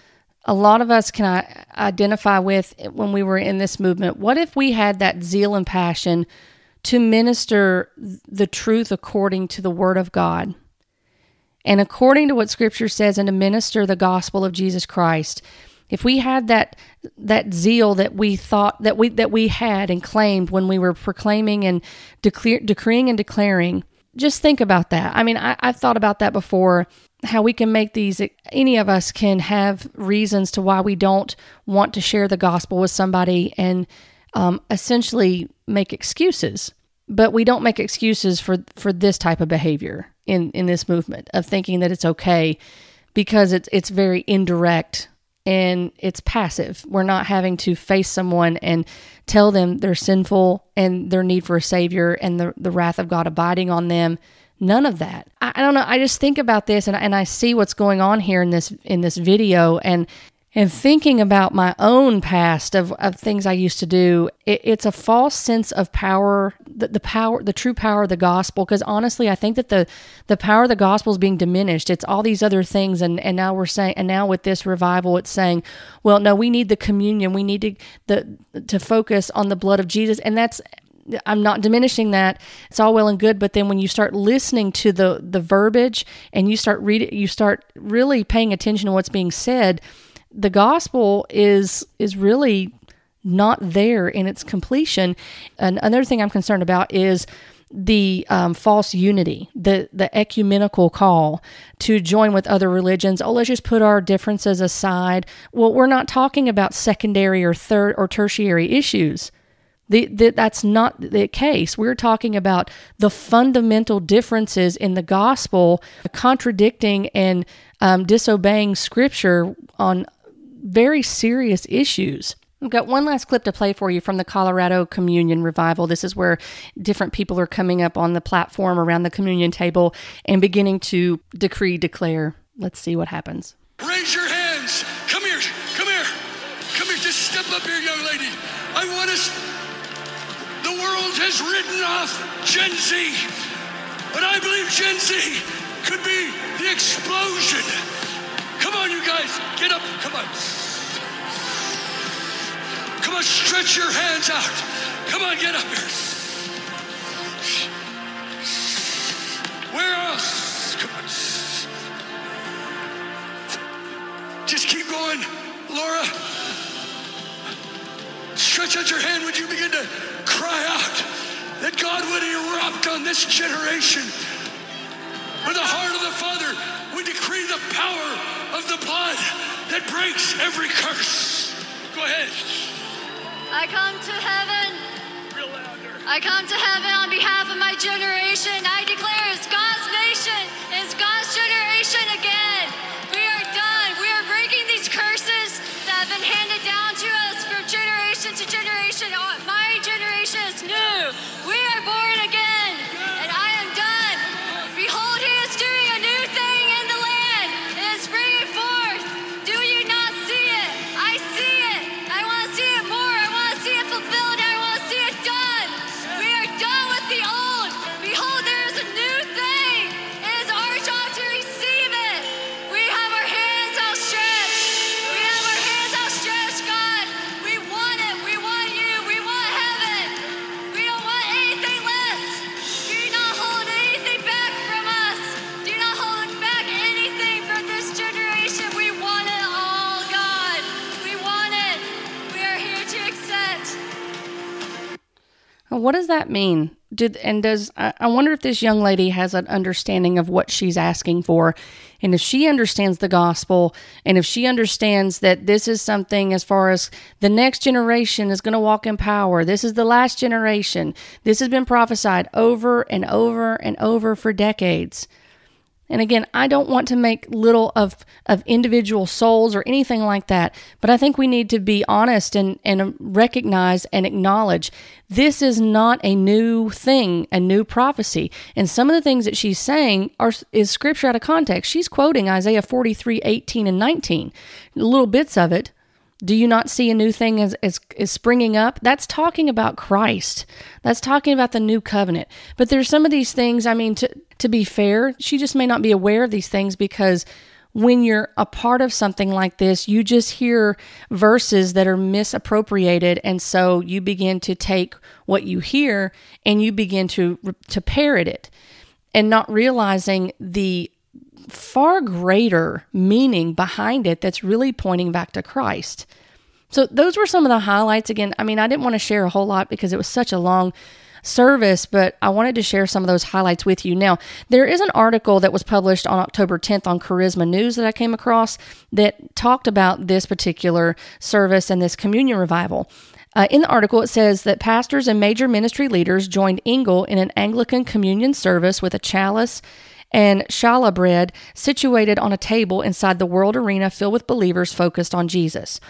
[0.44, 1.44] a lot of us can
[1.76, 5.66] identify with when we were in this movement, what if we had that zeal and
[5.66, 6.26] passion
[6.84, 10.54] to minister the truth according to the Word of God?
[11.64, 15.42] And according to what Scripture says, and to minister the gospel of Jesus Christ,
[15.90, 16.76] if we had that
[17.18, 20.94] that zeal that we thought that we that we had and claimed when we were
[20.94, 21.82] proclaiming and
[22.22, 23.84] decreeing and declaring
[24.16, 25.14] just think about that.
[25.16, 26.86] I mean, I, I've thought about that before
[27.24, 28.20] how we can make these
[28.50, 32.78] any of us can have reasons to why we don't want to share the gospel
[32.78, 33.86] with somebody and
[34.34, 36.72] um, essentially make excuses
[37.10, 41.28] but we don't make excuses for for this type of behavior in in this movement
[41.34, 42.56] of thinking that it's okay
[43.12, 45.08] because it's it's very indirect
[45.50, 46.86] and it's passive.
[46.88, 48.86] We're not having to face someone and
[49.26, 53.08] tell them they're sinful and their need for a savior and the, the wrath of
[53.08, 54.20] God abiding on them.
[54.60, 55.26] None of that.
[55.40, 55.82] I, I don't know.
[55.84, 58.72] I just think about this and, and I see what's going on here in this
[58.84, 60.06] in this video and
[60.52, 64.84] and thinking about my own past of, of things I used to do, it, it's
[64.84, 68.64] a false sense of power, the, the power, the true power of the gospel.
[68.64, 69.86] Because honestly, I think that the
[70.26, 71.88] the power of the gospel is being diminished.
[71.88, 75.16] It's all these other things, and and now we're saying, and now with this revival,
[75.18, 75.62] it's saying,
[76.02, 77.32] well, no, we need the communion.
[77.32, 77.74] We need to
[78.08, 80.60] the to focus on the blood of Jesus, and that's
[81.26, 82.40] I'm not diminishing that.
[82.68, 86.04] It's all well and good, but then when you start listening to the the verbiage
[86.32, 89.80] and you start reading, you start really paying attention to what's being said
[90.32, 92.72] the gospel is is really
[93.22, 95.14] not there in its completion.
[95.58, 97.26] And another thing I'm concerned about is
[97.72, 101.42] the um, false unity, the the ecumenical call
[101.80, 103.22] to join with other religions.
[103.22, 105.26] Oh, let's just put our differences aside.
[105.52, 109.30] Well, we're not talking about secondary or third or tertiary issues.
[109.88, 111.76] The, the, that's not the case.
[111.76, 117.44] We're talking about the fundamental differences in the gospel, contradicting and
[117.80, 120.06] um, disobeying Scripture on
[120.62, 122.36] very serious issues.
[122.62, 125.86] I've got one last clip to play for you from the Colorado Communion Revival.
[125.86, 126.36] This is where
[126.80, 129.94] different people are coming up on the platform around the communion table
[130.26, 132.34] and beginning to decree, declare.
[132.58, 133.56] Let's see what happens.
[133.80, 134.84] Raise your hands.
[135.08, 135.40] Come here.
[135.76, 136.04] Come here.
[136.76, 136.98] Come here.
[136.98, 138.28] Just step up here, young lady.
[138.76, 139.32] I want us.
[140.62, 142.12] The world has written off
[142.44, 142.92] Gen Z,
[144.12, 145.16] but I believe Gen Z
[145.88, 146.28] could be
[146.60, 147.64] the explosion.
[148.70, 149.40] Come on, you guys.
[149.58, 149.82] Get up.
[150.00, 150.24] Come on.
[153.02, 155.10] Come on, stretch your hands out.
[155.10, 155.88] Come on, get up here.
[159.74, 160.76] Where else?
[160.76, 161.02] Come on.
[164.46, 165.20] Just keep going,
[165.68, 166.04] Laura.
[168.36, 169.24] Stretch out your hand.
[169.24, 169.84] Would you begin to
[170.26, 171.04] cry out
[171.60, 174.04] that God would erupt on this generation?
[175.44, 178.08] With the heart of the Father, we decree the power
[178.56, 179.16] of the blood
[179.70, 181.54] that breaks every curse.
[181.94, 182.30] Go ahead.
[183.52, 184.68] I come to heaven.
[185.34, 185.94] Real louder.
[186.06, 188.54] I come to heaven on behalf of my generation.
[188.66, 190.42] I declare it's God's nation,
[245.80, 246.76] What does that mean?
[246.94, 250.50] Did and does I I wonder if this young lady has an understanding of what
[250.50, 251.54] she's asking for,
[252.02, 256.44] and if she understands the gospel, and if she understands that this is something as
[256.44, 256.90] far as
[257.20, 259.44] the next generation is going to walk in power.
[259.44, 260.94] This is the last generation.
[261.24, 265.08] This has been prophesied over and over and over for decades.
[265.90, 270.28] And again, I don't want to make little of of individual souls or anything like
[270.28, 274.70] that, but I think we need to be honest and and recognize and acknowledge
[275.08, 278.30] this is not a new thing, a new prophecy.
[278.54, 281.70] And some of the things that she's saying are is scripture out of context.
[281.70, 284.32] She's quoting Isaiah 43, 18 and 19.
[284.76, 285.72] Little bits of it,
[286.24, 288.78] do you not see a new thing as, as is springing up?
[288.82, 290.46] That's talking about Christ.
[290.82, 292.28] That's talking about the new covenant.
[292.56, 295.66] But there's some of these things, I mean, to, to be fair, she just may
[295.66, 297.24] not be aware of these things because
[297.72, 300.76] when you're a part of something like this, you just hear
[301.10, 303.20] verses that are misappropriated.
[303.22, 304.94] And so you begin to take
[305.26, 306.12] what you hear
[306.44, 308.50] and you begin to, to parrot it
[309.14, 310.90] and not realizing the
[311.50, 316.06] far greater meaning behind it that's really pointing back to Christ.
[316.70, 318.10] So those were some of the highlights.
[318.10, 320.32] Again, I mean, I didn't want to share a whole lot because it was such
[320.32, 320.72] a long
[321.22, 323.94] service, but I wanted to share some of those highlights with you.
[323.94, 327.86] Now, there is an article that was published on October 10th on Charisma News that
[327.86, 328.56] I came across
[328.92, 332.90] that talked about this particular service and this communion revival.
[333.36, 337.18] Uh, in the article, it says that pastors and major ministry leaders joined Engle in
[337.18, 339.62] an Anglican communion service with a chalice
[340.12, 345.14] and challah bread situated on a table inside the world arena filled with believers focused
[345.14, 345.80] on Jesus.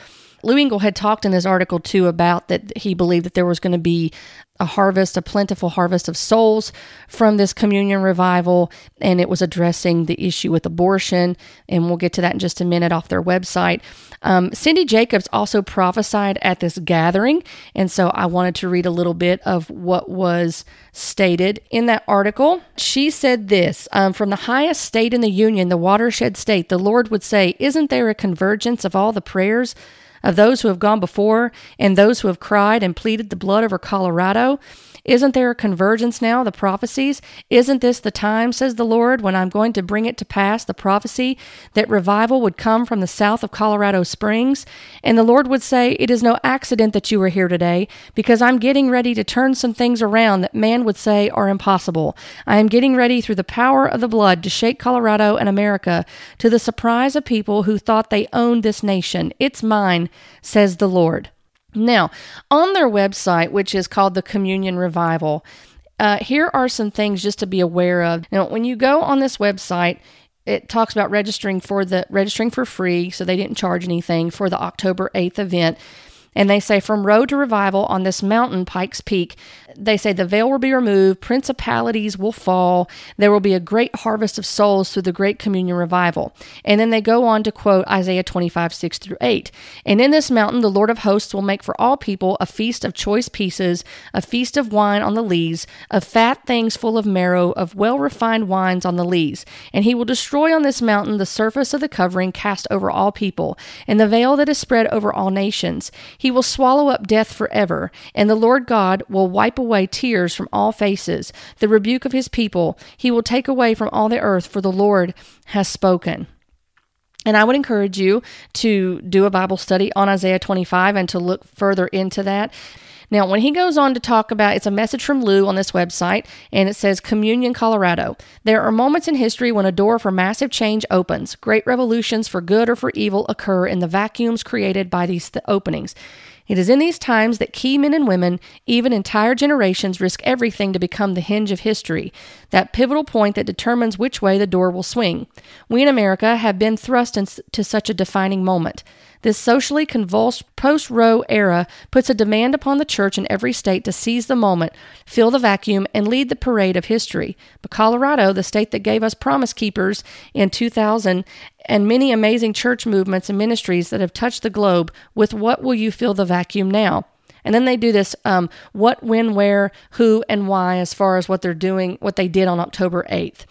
[0.42, 3.61] Lou Engle had talked in this article too about that he believed that there was
[3.61, 4.11] going to be
[4.60, 6.72] a harvest, a plentiful harvest of souls
[7.08, 8.70] from this communion revival,
[9.00, 11.36] and it was addressing the issue with abortion.
[11.68, 13.80] And we'll get to that in just a minute off their website.
[14.22, 17.42] Um, Cindy Jacobs also prophesied at this gathering,
[17.74, 22.04] and so I wanted to read a little bit of what was stated in that
[22.06, 22.60] article.
[22.76, 26.78] She said this um, From the highest state in the Union, the watershed state, the
[26.78, 29.74] Lord would say, Isn't there a convergence of all the prayers?
[30.22, 33.64] Of those who have gone before and those who have cried and pleaded the blood
[33.64, 34.59] over Colorado?
[35.05, 37.22] Isn't there a convergence now, the prophecies?
[37.49, 40.64] Isn't this the time, says the Lord, when I'm going to bring it to pass,
[40.64, 41.38] the prophecy
[41.74, 44.66] that revival would come from the south of Colorado Springs?
[45.03, 48.42] And the Lord would say, It is no accident that you are here today, because
[48.42, 52.16] I'm getting ready to turn some things around that man would say are impossible.
[52.47, 56.05] I am getting ready through the power of the blood to shake Colorado and America
[56.38, 59.32] to the surprise of people who thought they owned this nation.
[59.38, 60.09] It's mine,
[60.42, 61.30] says the Lord.
[61.74, 62.11] Now,
[62.50, 65.44] on their website, which is called the Communion Revival,
[65.98, 68.24] uh, here are some things just to be aware of.
[68.32, 70.00] Now, when you go on this website,
[70.46, 74.48] it talks about registering for the registering for free, so they didn't charge anything for
[74.48, 75.78] the October 8th event.
[76.34, 79.36] And they say, from road to revival on this mountain, Pikes Peak,
[79.76, 83.94] they say the veil will be removed, principalities will fall, there will be a great
[83.96, 86.34] harvest of souls through the Great Communion Revival.
[86.64, 89.50] And then they go on to quote Isaiah 25, 6 through 8.
[89.86, 92.84] And in this mountain, the Lord of hosts will make for all people a feast
[92.84, 97.06] of choice pieces, a feast of wine on the lees, of fat things full of
[97.06, 99.44] marrow, of well refined wines on the lees.
[99.72, 103.12] And he will destroy on this mountain the surface of the covering cast over all
[103.12, 105.92] people, and the veil that is spread over all nations.
[106.16, 110.48] He will swallow up death forever, and the Lord God will wipe away tears from
[110.52, 112.78] all faces, the rebuke of his people.
[112.96, 115.14] He will take away from all the earth, for the Lord
[115.46, 116.26] has spoken.
[117.26, 118.22] And I would encourage you
[118.54, 122.52] to do a Bible study on Isaiah 25 and to look further into that.
[123.11, 125.72] Now, when he goes on to talk about it's a message from Lou on this
[125.72, 128.16] website, and it says Communion, Colorado.
[128.44, 131.34] There are moments in history when a door for massive change opens.
[131.34, 135.44] Great revolutions for good or for evil occur in the vacuums created by these th-
[135.48, 135.94] openings.
[136.51, 140.72] It is in these times that key men and women, even entire generations, risk everything
[140.72, 142.12] to become the hinge of history,
[142.51, 145.28] that pivotal point that determines which way the door will swing.
[145.68, 148.82] We in America have been thrust into such a defining moment.
[149.22, 153.84] This socially convulsed post Roe era puts a demand upon the church in every state
[153.84, 154.72] to seize the moment,
[155.04, 157.36] fill the vacuum, and lead the parade of history.
[157.60, 160.02] But Colorado, the state that gave us Promise Keepers
[160.32, 161.24] in 2000
[161.66, 165.74] and many amazing church movements and ministries that have touched the globe, with what will
[165.74, 167.06] you fill the vacuum now?
[167.44, 171.28] And then they do this um, what, when, where, who, and why as far as
[171.28, 173.46] what they're doing, what they did on October 8th.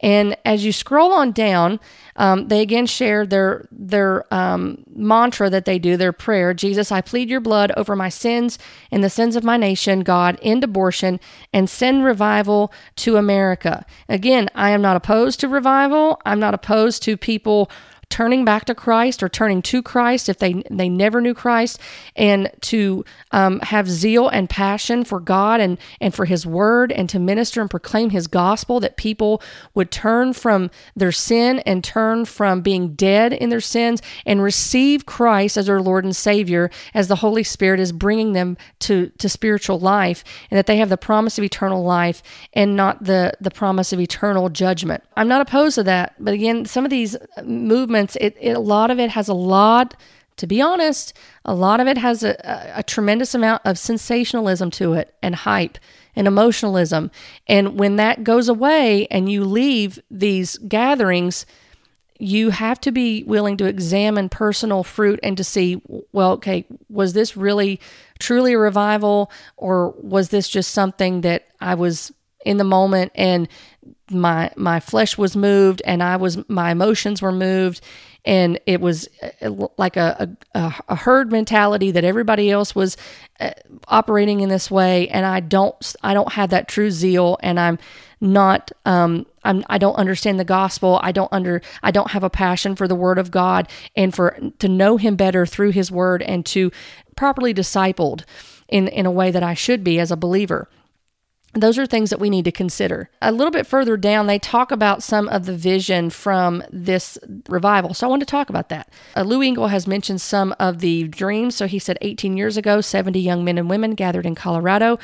[0.00, 1.78] And as you scroll on down,
[2.16, 6.54] um, they again share their their um, mantra that they do, their prayer.
[6.54, 8.58] Jesus, I plead your blood over my sins
[8.90, 10.00] and the sins of my nation.
[10.00, 11.20] God, end abortion
[11.52, 13.84] and send revival to America.
[14.08, 16.20] Again, I am not opposed to revival.
[16.24, 17.70] I'm not opposed to people
[18.10, 21.80] turning back to Christ or turning to Christ if they they never knew Christ,
[22.16, 27.08] and to um, have zeal and passion for God and and for His Word, and
[27.08, 29.40] to minister and proclaim His gospel, that people
[29.74, 35.06] would turn from their sin and turn from being dead in their sins and receive
[35.06, 39.28] Christ as their Lord and Savior, as the Holy Spirit is bringing them to to
[39.28, 43.50] spiritual life, and that they have the promise of eternal life and not the the
[43.52, 45.04] promise of eternal judgment.
[45.16, 48.90] I'm not opposed to that, but again, some of these movements it, it, a lot
[48.90, 49.94] of it has a lot
[50.36, 51.12] to be honest
[51.44, 55.34] a lot of it has a, a, a tremendous amount of sensationalism to it and
[55.34, 55.78] hype
[56.16, 57.10] and emotionalism.
[57.46, 61.46] And when that goes away and you leave these gatherings
[62.22, 65.80] you have to be willing to examine personal fruit and to see
[66.12, 67.80] well okay was this really
[68.18, 72.12] truly a revival or was this just something that i was
[72.44, 73.48] in the moment and
[74.10, 77.80] my my flesh was moved and I was my emotions were moved.
[78.24, 79.08] And it was
[79.40, 82.98] uh, like a, a, a herd mentality that everybody else was
[83.40, 83.52] uh,
[83.88, 85.08] operating in this way.
[85.08, 87.78] And I don't I don't have that true zeal and I'm
[88.20, 91.00] not um I'm I don't understand the gospel.
[91.02, 94.38] I don't under I don't have a passion for the word of God and for
[94.58, 96.70] to know him better through his word and to
[97.16, 98.24] properly discipled
[98.68, 100.68] in in a way that I should be as a believer
[101.52, 103.10] those are things that we need to consider.
[103.20, 107.92] A little bit further down, they talk about some of the vision from this revival.
[107.92, 108.88] So I want to talk about that.
[109.16, 111.56] Uh, Lou Engle has mentioned some of the dreams.
[111.56, 114.98] So he said 18 years ago, 70 young men and women gathered in Colorado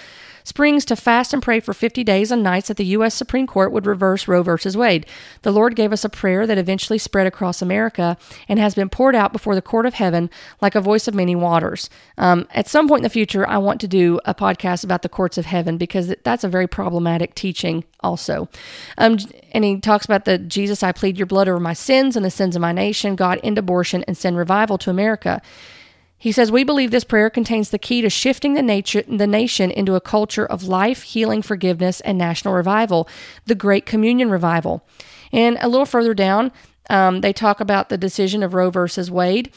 [0.47, 3.17] Springs to fast and pray for 50 days and nights that the U.S.
[3.17, 4.79] Supreme Court would reverse Roe v.
[4.79, 5.05] Wade.
[5.43, 8.17] The Lord gave us a prayer that eventually spread across America
[8.49, 10.31] and has been poured out before the court of heaven
[10.61, 11.91] like a voice of many waters.
[12.17, 15.09] Um, at some point in the future, I want to do a podcast about the
[15.09, 18.49] courts of heaven because that's a very problematic teaching, also.
[18.99, 19.19] Um,
[19.51, 22.31] and he talks about the Jesus, I plead your blood over my sins and the
[22.31, 25.43] sins of my nation, God, end abortion, and send revival to America.
[26.19, 29.71] He says, We believe this prayer contains the key to shifting the, nature, the nation
[29.71, 33.09] into a culture of life, healing, forgiveness, and national revival,
[33.45, 34.85] the Great Communion Revival.
[35.33, 36.53] And a little further down,
[36.89, 39.53] um, they talk about the decision of Roe versus Wade.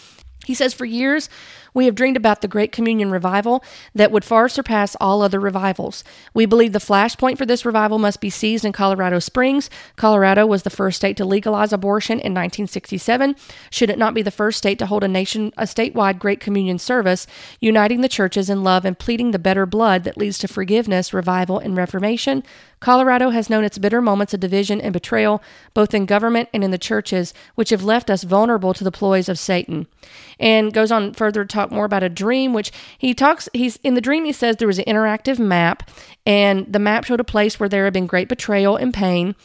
[0.46, 1.30] He says, For years,
[1.74, 3.64] we have dreamed about the Great Communion revival
[3.94, 6.04] that would far surpass all other revivals.
[6.34, 9.70] We believe the flashpoint for this revival must be seized in Colorado Springs.
[9.96, 13.36] Colorado was the first state to legalize abortion in 1967.
[13.70, 16.80] Should it not be the first state to hold a nation a statewide Great Communion
[16.80, 17.28] service,
[17.60, 21.60] uniting the churches in love and pleading the better blood that leads to forgiveness, revival,
[21.60, 22.44] and reformation?
[22.80, 25.44] Colorado has known its bitter moments of division and betrayal,
[25.74, 29.28] both in government and in the churches, which have left us vulnerable to the ploys
[29.28, 29.88] of Satan.
[30.40, 33.94] And goes on further to talk more about a dream, which he talks, he's in
[33.94, 35.90] the dream, he says there was an interactive map,
[36.26, 39.36] and the map showed a place where there had been great betrayal and pain.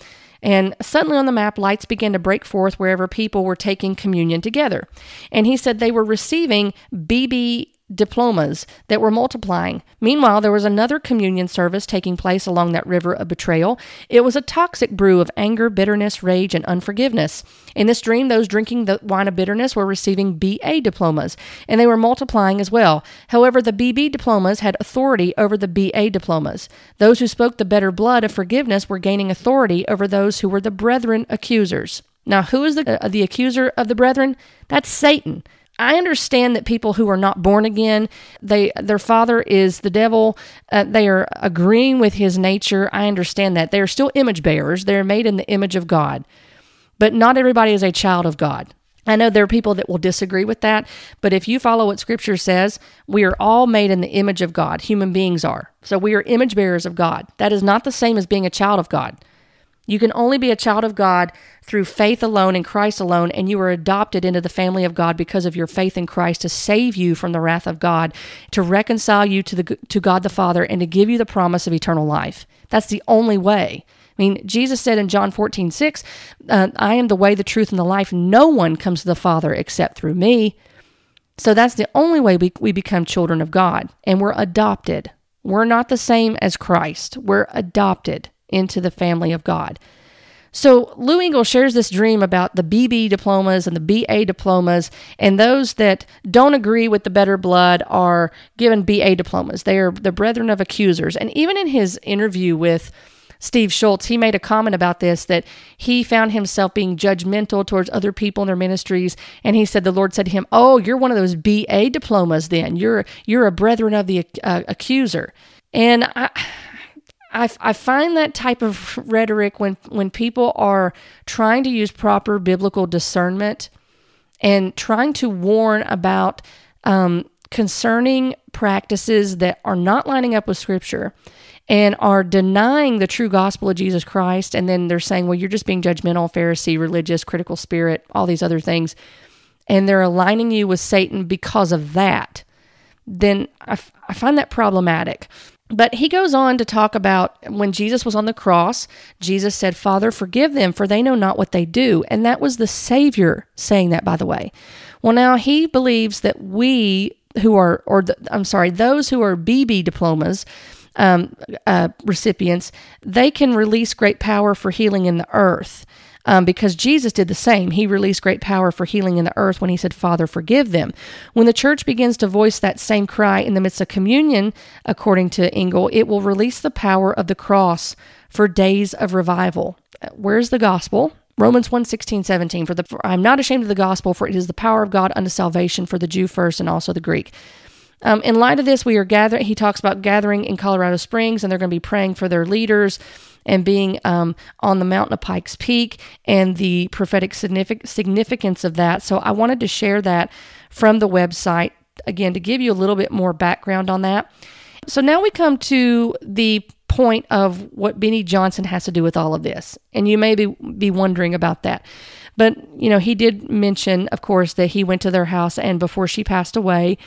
[0.42, 4.42] And suddenly on the map, lights began to break forth wherever people were taking communion
[4.42, 4.86] together.
[5.32, 9.82] And he said they were receiving BB diplomas that were multiplying.
[10.00, 13.78] Meanwhile, there was another communion service taking place along that river of betrayal.
[14.08, 17.44] It was a toxic brew of anger, bitterness, rage, and unforgiveness.
[17.74, 21.36] In this dream, those drinking the wine of bitterness were receiving BA diplomas,
[21.68, 23.04] and they were multiplying as well.
[23.28, 26.68] However, the BB diplomas had authority over the BA diplomas.
[26.98, 30.60] Those who spoke the better blood of forgiveness were gaining authority over those who were
[30.60, 32.02] the brethren accusers.
[32.26, 34.36] Now, who is the, uh, the accuser of the brethren?
[34.68, 35.42] That's Satan.
[35.78, 38.08] I understand that people who are not born again,
[38.40, 40.38] they their father is the devil.
[40.70, 42.88] Uh, they are agreeing with his nature.
[42.92, 44.84] I understand that they are still image bearers.
[44.84, 46.24] They are made in the image of God,
[46.98, 48.72] but not everybody is a child of God.
[49.06, 50.88] I know there are people that will disagree with that,
[51.20, 54.52] but if you follow what Scripture says, we are all made in the image of
[54.52, 54.82] God.
[54.82, 55.70] Human beings are.
[55.82, 57.26] So we are image bearers of God.
[57.36, 59.16] That is not the same as being a child of God.
[59.86, 61.32] You can only be a child of God
[61.62, 65.16] through faith alone in Christ alone, and you are adopted into the family of God
[65.16, 68.14] because of your faith in Christ to save you from the wrath of God,
[68.52, 71.66] to reconcile you to the to God the Father, and to give you the promise
[71.66, 72.46] of eternal life.
[72.70, 73.84] That's the only way.
[74.16, 76.04] I mean, Jesus said in John 14, 6,
[76.48, 78.12] uh, I am the way, the truth, and the life.
[78.12, 80.56] No one comes to the Father except through me.
[81.36, 85.10] So that's the only way we, we become children of God, and we're adopted.
[85.42, 87.16] We're not the same as Christ.
[87.16, 89.78] We're adopted into the family of God.
[90.54, 94.88] So Lou Engle shares this dream about the BB diplomas and the BA diplomas,
[95.18, 99.64] and those that don't agree with the better blood are given BA diplomas.
[99.64, 101.16] They are the brethren of accusers.
[101.16, 102.92] And even in his interview with
[103.40, 105.44] Steve Shultz, he made a comment about this that
[105.76, 109.90] he found himself being judgmental towards other people in their ministries, and he said the
[109.90, 112.48] Lord said to him, "Oh, you're one of those BA diplomas.
[112.48, 115.34] Then you're you're a brethren of the uh, accuser."
[115.72, 116.30] And I,
[117.34, 120.94] I, I find that type of rhetoric when, when people are
[121.26, 123.68] trying to use proper biblical discernment
[124.40, 126.42] and trying to warn about
[126.84, 131.14] um, concerning practices that are not lining up with Scripture
[131.68, 134.54] and are denying the true gospel of Jesus Christ.
[134.54, 138.42] And then they're saying, well, you're just being judgmental, Pharisee, religious, critical spirit, all these
[138.42, 138.94] other things.
[139.66, 142.44] And they're aligning you with Satan because of that.
[143.06, 145.28] Then I, f- I find that problematic.
[145.68, 148.86] But he goes on to talk about when Jesus was on the cross,
[149.18, 152.04] Jesus said, Father, forgive them, for they know not what they do.
[152.08, 154.52] And that was the Savior saying that, by the way.
[155.00, 159.36] Well, now he believes that we who are, or the, I'm sorry, those who are
[159.36, 160.44] BB diplomas,
[160.96, 161.34] um,
[161.66, 165.86] uh, recipients, they can release great power for healing in the earth
[166.26, 167.72] um, because Jesus did the same.
[167.72, 170.92] He released great power for healing in the earth when he said, Father, forgive them.
[171.32, 174.54] When the church begins to voice that same cry in the midst of communion,
[174.84, 177.94] according to Engle, it will release the power of the cross
[178.28, 179.78] for days of revival.
[180.12, 181.12] Where's the gospel?
[181.36, 182.66] Romans 1 16, 17.
[182.66, 184.90] For, the, for I'm not ashamed of the gospel, for it is the power of
[184.90, 187.32] God unto salvation for the Jew first and also the Greek.
[188.02, 189.44] Um, in light of this, we are gathering.
[189.44, 192.44] He talks about gathering in Colorado Springs, and they're going to be praying for their
[192.44, 192.98] leaders
[193.46, 199.02] and being um, on the mountain of Pikes Peak and the prophetic significance of that.
[199.02, 200.30] So I wanted to share that
[200.70, 201.72] from the website
[202.06, 204.30] again to give you a little bit more background on that.
[204.86, 209.16] So now we come to the point of what Beni Johnson has to do with
[209.16, 209.76] all of this.
[209.92, 211.84] And you may be, be wondering about that.
[212.36, 215.78] But, you know, he did mention, of course, that he went to their house and
[215.78, 216.98] before she passed away,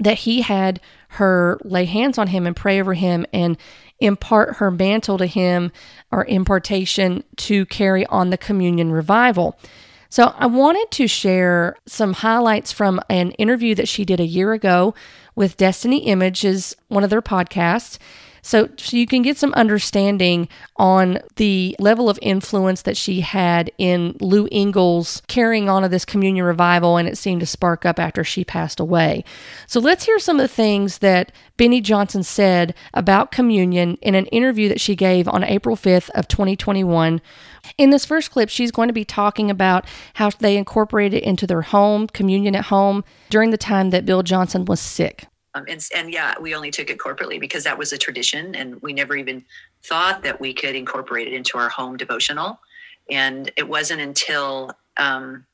[0.00, 3.56] that he had her lay hands on him and pray over him and
[4.00, 5.72] impart her mantle to him
[6.10, 9.58] or impartation to carry on the communion revival.
[10.10, 14.54] So, I wanted to share some highlights from an interview that she did a year
[14.54, 14.94] ago
[15.34, 17.98] with Destiny Images, one of their podcasts.
[18.48, 23.70] So, so you can get some understanding on the level of influence that she had
[23.76, 27.98] in Lou Engle's carrying on of this communion revival, and it seemed to spark up
[27.98, 29.22] after she passed away.
[29.66, 34.24] So let's hear some of the things that Beni Johnson said about communion in an
[34.28, 37.20] interview that she gave on April 5th of 2021.
[37.76, 39.84] In this first clip, she's going to be talking about
[40.14, 44.22] how they incorporated it into their home, communion at home, during the time that Bill
[44.22, 45.26] Johnson was sick.
[45.58, 48.80] Um, and, and yeah, we only took it corporately because that was a tradition, and
[48.80, 49.44] we never even
[49.82, 52.60] thought that we could incorporate it into our home devotional.
[53.10, 55.44] And it wasn't until um,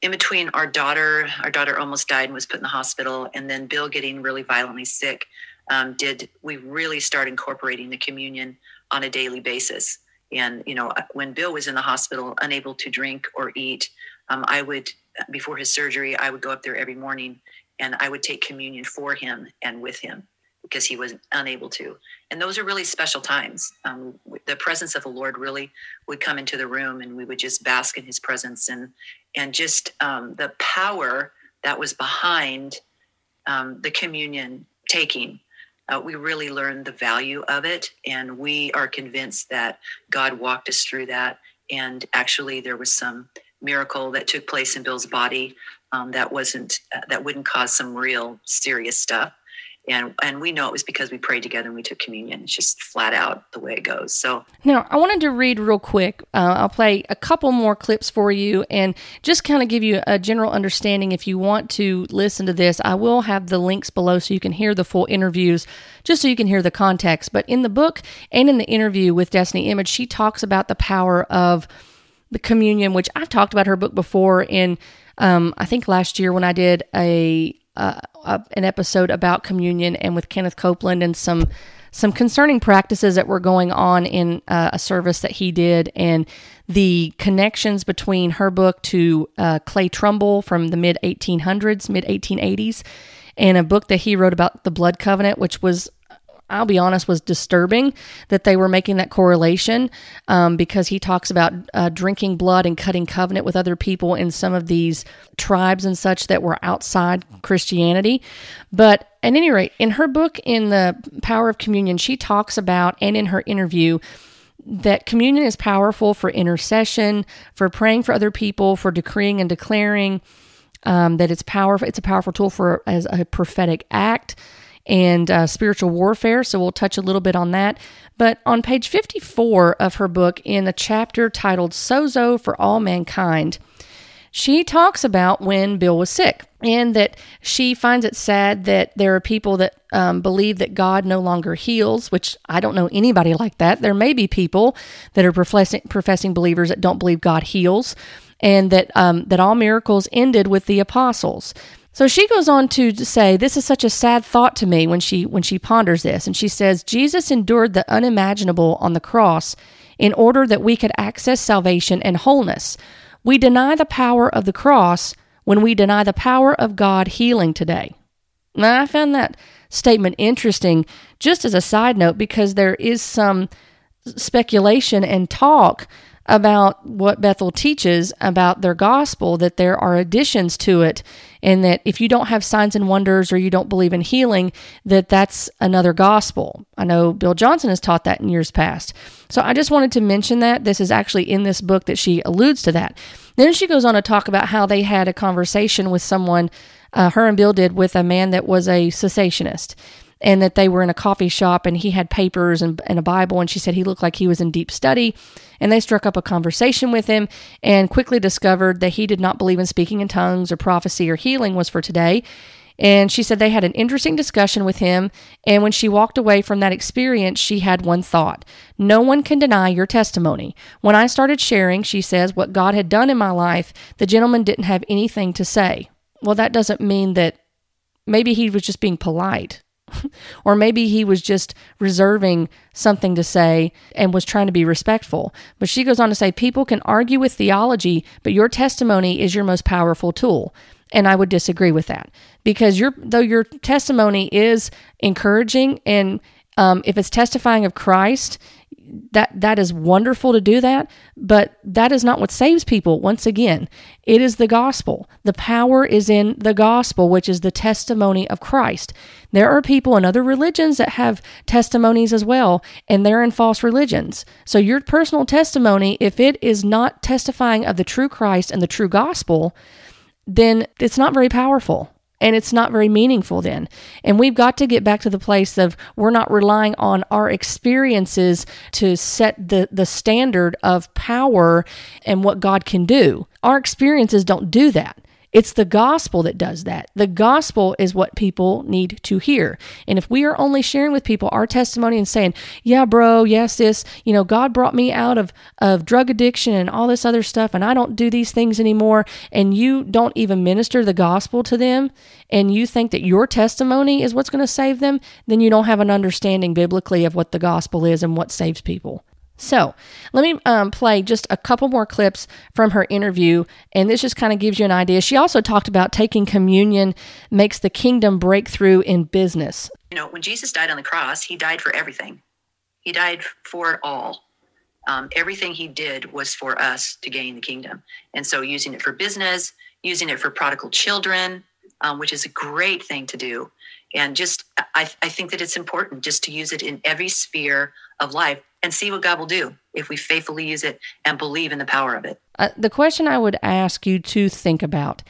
[0.00, 3.48] in between our daughter, our daughter almost died and was put in the hospital, and
[3.50, 5.26] then Bill getting really violently sick,
[5.70, 8.56] um, did we really start incorporating the communion
[8.90, 9.98] on a daily basis?
[10.32, 13.90] And you know, uh, when Bill was in the hospital, unable to drink or eat,
[14.28, 14.88] um, I would
[15.30, 17.38] before his surgery, I would go up there every morning
[17.82, 20.26] and I would take communion for him and with him
[20.62, 21.96] because he was unable to.
[22.30, 23.70] And those are really special times.
[23.84, 24.14] Um,
[24.46, 25.70] the presence of the Lord really
[26.08, 28.90] would come into the room, and we would just bask in His presence and
[29.36, 31.32] and just um, the power
[31.64, 32.80] that was behind
[33.46, 35.40] um, the communion taking,
[35.88, 37.90] uh, we really learned the value of it.
[38.06, 39.78] And we are convinced that
[40.10, 41.38] God walked us through that.
[41.70, 43.28] And actually, there was some
[43.60, 45.56] miracle that took place in Bill's body
[45.92, 49.32] um, that wasn't uh, that wouldn't cause some real serious stuff.
[49.88, 52.42] And and we know it was because we prayed together and we took communion.
[52.42, 54.14] It's just flat out the way it goes.
[54.14, 58.08] So now i wanted to read real quick uh, i'll play a couple more clips
[58.08, 61.10] for you and just kind of give you a general understanding.
[61.10, 64.40] If you want to listen to this i will have the links below so you
[64.40, 65.66] can hear the full interviews
[66.04, 67.32] just so you can hear the context.
[67.32, 70.76] But in the book and in the interview with destiny image she talks about the
[70.76, 71.66] power of
[72.30, 74.78] the communion which i've talked about her book before in
[75.18, 78.00] um, i think last year when i did a uh,
[78.52, 81.48] an episode about communion and with Kenneth Copeland and some
[81.94, 86.26] some concerning practices that were going on in uh, a service that he did and
[86.66, 92.82] the connections between her book to uh, Clay Trumbull from the mid 1800s, mid 1880s,
[93.36, 95.90] and a book that he wrote about the blood covenant, which was
[96.52, 97.94] I'll be honest, was disturbing
[98.28, 99.90] that they were making that correlation
[100.28, 104.30] um, because he talks about uh, drinking blood and cutting covenant with other people in
[104.30, 105.04] some of these
[105.38, 108.20] tribes and such that were outside Christianity.
[108.70, 112.96] But at any rate, in her book, in The Power of Communion, she talks about,
[113.00, 113.98] and in her interview,
[114.64, 117.24] that communion is powerful for intercession,
[117.54, 120.20] for praying for other people, for decreeing and declaring.
[120.84, 121.86] Um, that it's powerful.
[121.86, 124.34] It's a powerful tool for as a prophetic act
[124.86, 126.44] and uh, spiritual warfare.
[126.44, 127.78] So we'll touch a little bit on that.
[128.18, 133.58] But on page 54 of her book, in the chapter titled Sozo for All Mankind,
[134.34, 139.14] she talks about when Bill was sick and that she finds it sad that there
[139.14, 143.34] are people that um, believe that God no longer heals, which I don't know anybody
[143.34, 143.82] like that.
[143.82, 144.74] There may be people
[145.12, 147.94] that are professing, professing believers that don't believe God heals,
[148.40, 151.52] and that um, that all miracles ended with the apostles.
[151.92, 155.00] So she goes on to say, This is such a sad thought to me when
[155.00, 156.26] she when she ponders this.
[156.26, 159.54] And she says, Jesus endured the unimaginable on the cross
[159.98, 162.76] in order that we could access salvation and wholeness.
[163.24, 165.14] We deny the power of the cross
[165.44, 167.94] when we deny the power of God healing today.
[168.54, 169.36] Now, I found that
[169.68, 170.84] statement interesting
[171.18, 173.48] just as a side note because there is some
[174.04, 175.86] speculation and talk
[176.26, 181.02] about what Bethel teaches about their gospel, that there are additions to it,
[181.42, 184.52] and that if you don't have signs and wonders or you don't believe in healing,
[184.84, 186.64] that that's another gospel.
[186.78, 188.94] I know Bill Johnson has taught that in years past.
[189.28, 190.64] So I just wanted to mention that.
[190.64, 192.96] This is actually in this book that she alludes to that.
[193.36, 196.50] Then she goes on to talk about how they had a conversation with someone,
[196.92, 199.74] uh, her and Bill did, with a man that was a cessationist
[200.22, 203.02] and that they were in a coffee shop and he had papers and, and, a
[203.02, 203.40] Bible.
[203.40, 205.14] And she said he looked like he was in deep study.
[205.60, 207.28] And they struck up a conversation with him
[207.62, 211.16] and quickly discovered that he did not believe in speaking in tongues or prophecy or
[211.16, 212.22] healing was for today.
[212.78, 215.10] And she said they had an interesting discussion with him.
[215.46, 218.44] And when she walked away from that experience, she had one thought
[218.78, 220.54] No one can deny your testimony.
[220.80, 224.44] When I started sharing, she says, what God had done in my life, the gentleman
[224.44, 225.90] didn't have anything to say.
[226.22, 227.38] Well, that doesn't mean that
[228.06, 229.62] maybe he was just being polite
[230.44, 235.34] or maybe he was just reserving something to say and was trying to be respectful.
[235.58, 239.34] But she goes on to say people can argue with theology, but your testimony is
[239.34, 240.54] your most powerful tool.
[240.92, 242.10] And I would disagree with that
[242.44, 244.70] because your though your testimony is
[245.00, 246.20] encouraging and
[246.58, 248.38] um, if it's testifying of Christ,
[249.12, 253.00] that that is wonderful to do that but that is not what saves people.
[253.00, 253.68] Once again
[254.04, 255.08] it is the gospel.
[255.22, 258.92] The power is in the gospel which is the testimony of christ.
[259.30, 263.62] There are people in other religions that have testimonies as well and they're in false
[263.62, 264.24] religions.
[264.44, 268.66] So your personal testimony if it is not testifying of the true christ and the
[268.66, 269.54] true gospel
[270.26, 271.91] then it's not very powerful
[272.22, 273.68] and it's not very meaningful then.
[274.04, 277.28] And we've got to get back to the place of we're not relying on our
[277.28, 281.64] experiences to set the, the standard of power
[282.06, 283.26] and what God can do.
[283.42, 284.96] Our experiences don't do that.
[285.32, 286.90] It's the gospel that does that.
[286.94, 289.58] The gospel is what people need to hear.
[289.88, 293.56] And if we are only sharing with people our testimony and saying, yeah, bro, yes,
[293.56, 297.22] this, you know, God brought me out of, of drug addiction and all this other
[297.22, 301.42] stuff, and I don't do these things anymore, and you don't even minister the gospel
[301.44, 301.90] to them,
[302.28, 305.64] and you think that your testimony is what's going to save them, then you don't
[305.64, 309.02] have an understanding biblically of what the gospel is and what saves people.
[309.42, 309.74] So
[310.12, 314.14] let me um, play just a couple more clips from her interview, and this just
[314.14, 315.00] kind of gives you an idea.
[315.00, 316.94] She also talked about taking communion
[317.28, 319.68] makes the kingdom breakthrough in business.
[319.90, 322.22] You know, when Jesus died on the cross, he died for everything,
[322.82, 324.22] he died for it all.
[324.86, 327.82] Um, everything he did was for us to gain the kingdom.
[328.14, 331.42] And so, using it for business, using it for prodigal children,
[331.80, 333.50] um, which is a great thing to do.
[333.92, 337.72] And just, I, I think that it's important just to use it in every sphere
[338.00, 341.52] of life and see what God will do if we faithfully use it and believe
[341.52, 342.20] in the power of it.
[342.38, 345.02] Uh, the question I would ask you to think about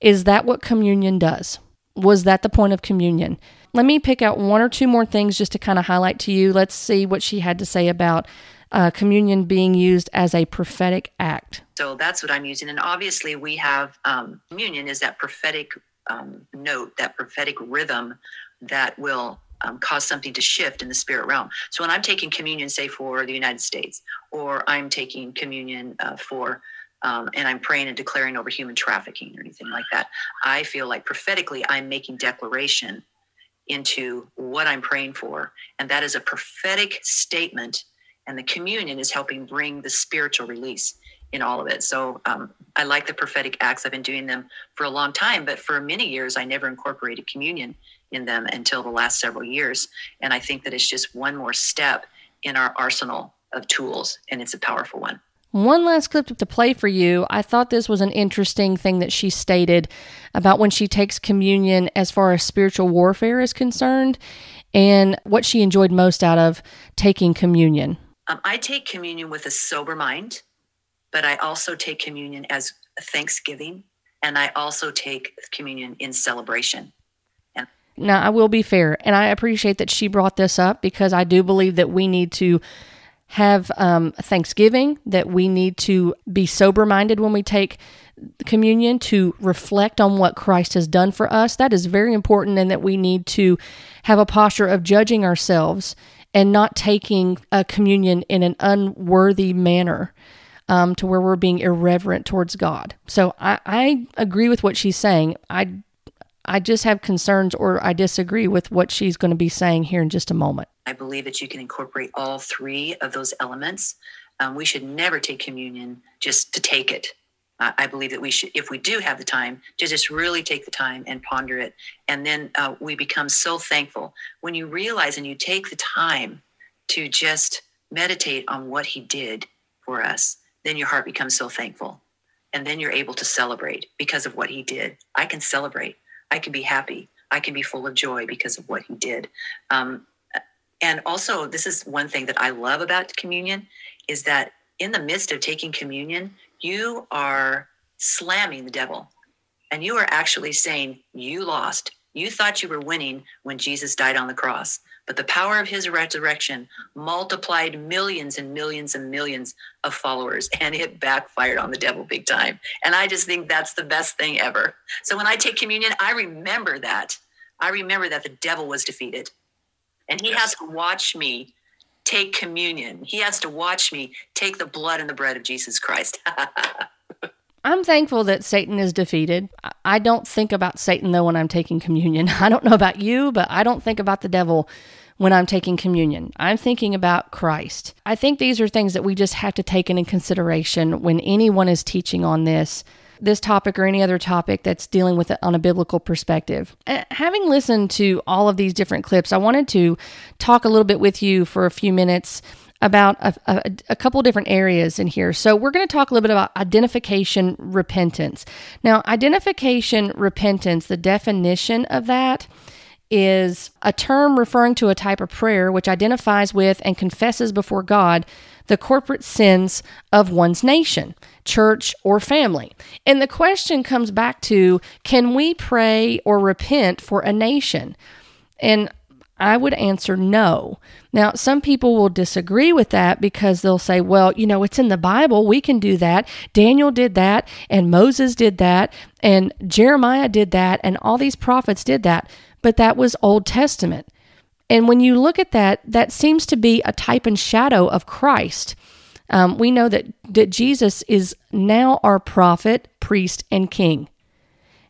[0.00, 1.58] is that what communion does?
[1.96, 3.38] Was that the point of communion?
[3.72, 6.32] Let me pick out one or two more things just to kind of highlight to
[6.32, 6.52] you.
[6.52, 8.26] Let's see what she had to say about
[8.70, 11.62] uh, communion being used as a prophetic act.
[11.76, 12.68] So that's what I'm using.
[12.68, 15.70] And obviously, we have um, communion is that prophetic
[16.08, 18.18] um, note, that prophetic rhythm
[18.60, 21.48] that will um, cause something to shift in the spirit realm.
[21.70, 26.16] So when I'm taking communion, say for the United States, or I'm taking communion uh,
[26.16, 26.62] for
[27.02, 30.08] um, and I'm praying and declaring over human trafficking or anything like that.
[30.44, 33.04] I feel like prophetically I'm making declaration
[33.68, 35.52] into what I'm praying for.
[35.78, 37.84] And that is a prophetic statement.
[38.26, 40.94] And the communion is helping bring the spiritual release
[41.32, 41.82] in all of it.
[41.82, 43.84] So um, I like the prophetic acts.
[43.84, 47.26] I've been doing them for a long time, but for many years, I never incorporated
[47.26, 47.74] communion
[48.12, 49.88] in them until the last several years.
[50.20, 52.06] And I think that it's just one more step
[52.42, 55.20] in our arsenal of tools, and it's a powerful one.
[55.50, 57.26] One last clip to play for you.
[57.30, 59.88] I thought this was an interesting thing that she stated
[60.34, 64.18] about when she takes communion as far as spiritual warfare is concerned
[64.74, 66.62] and what she enjoyed most out of
[66.96, 67.96] taking communion.
[68.28, 70.42] Um, I take communion with a sober mind,
[71.12, 73.84] but I also take communion as thanksgiving,
[74.22, 76.92] and I also take communion in celebration.
[77.98, 81.24] Now, I will be fair, and I appreciate that she brought this up because I
[81.24, 82.60] do believe that we need to
[83.32, 87.76] have um, Thanksgiving, that we need to be sober minded when we take
[88.46, 91.56] communion to reflect on what Christ has done for us.
[91.56, 93.58] That is very important, and that we need to
[94.04, 95.94] have a posture of judging ourselves
[96.32, 100.14] and not taking a communion in an unworthy manner.
[100.70, 102.94] Um, to where we're being irreverent towards God.
[103.06, 105.36] So I, I agree with what she's saying.
[105.48, 105.78] I
[106.48, 110.00] I just have concerns or I disagree with what she's going to be saying here
[110.00, 110.68] in just a moment.
[110.86, 113.96] I believe that you can incorporate all three of those elements.
[114.40, 117.08] Um, we should never take communion just to take it.
[117.60, 120.42] Uh, I believe that we should, if we do have the time, to just really
[120.42, 121.74] take the time and ponder it.
[122.06, 126.40] And then uh, we become so thankful when you realize and you take the time
[126.88, 129.46] to just meditate on what He did
[129.84, 130.38] for us.
[130.64, 132.00] Then your heart becomes so thankful.
[132.54, 134.96] And then you're able to celebrate because of what He did.
[135.14, 135.96] I can celebrate
[136.30, 137.08] I can be happy.
[137.30, 139.28] I can be full of joy because of what he did.
[139.70, 140.06] Um,
[140.80, 143.66] and also, this is one thing that I love about communion
[144.06, 149.10] is that in the midst of taking communion, you are slamming the devil.
[149.70, 151.90] And you are actually saying, You lost.
[152.14, 154.80] You thought you were winning when Jesus died on the cross.
[155.08, 160.74] But the power of his resurrection multiplied millions and millions and millions of followers, and
[160.74, 162.60] it backfired on the devil big time.
[162.84, 164.74] And I just think that's the best thing ever.
[165.02, 167.16] So when I take communion, I remember that.
[167.58, 169.30] I remember that the devil was defeated.
[170.10, 171.54] And he has to watch me
[172.04, 173.02] take communion.
[173.02, 176.18] He has to watch me take the blood and the bread of Jesus Christ.
[177.64, 179.48] I'm thankful that Satan is defeated.
[179.84, 182.28] I don't think about Satan though when I'm taking communion.
[182.40, 184.68] I don't know about you, but I don't think about the devil
[185.16, 186.32] when I'm taking communion.
[186.36, 187.94] I'm thinking about Christ.
[188.06, 191.68] I think these are things that we just have to take into consideration when anyone
[191.68, 192.84] is teaching on this
[193.20, 196.76] this topic or any other topic that's dealing with it on a biblical perspective.
[196.86, 199.98] Uh, having listened to all of these different clips, I wanted to
[200.38, 202.42] talk a little bit with you for a few minutes
[202.80, 205.32] about a, a, a, couple different areas in here.
[205.32, 208.44] So, we're going to talk a little bit about identification repentance.
[208.84, 212.46] Now, identification repentance, the definition of that
[213.10, 217.82] is a term referring to a type of prayer which identifies with and confesses before
[217.82, 218.26] God
[218.66, 221.14] the corporate sins of one's nation,
[221.44, 222.72] church, or family.
[223.06, 227.96] And the question comes back to can we pray or repent for a nation?
[228.60, 228.90] And
[229.40, 230.78] I would answer no.
[231.12, 234.88] Now, some people will disagree with that because they'll say, well, you know, it's in
[234.88, 235.46] the Bible.
[235.46, 236.28] We can do that.
[236.52, 241.84] Daniel did that, and Moses did that, and Jeremiah did that, and all these prophets
[241.84, 242.28] did that.
[242.62, 244.08] But that was Old Testament.
[244.70, 248.06] And when you look at that, that seems to be a type and shadow of
[248.06, 248.74] Christ.
[249.30, 254.08] Um, we know that, that Jesus is now our prophet, priest, and king.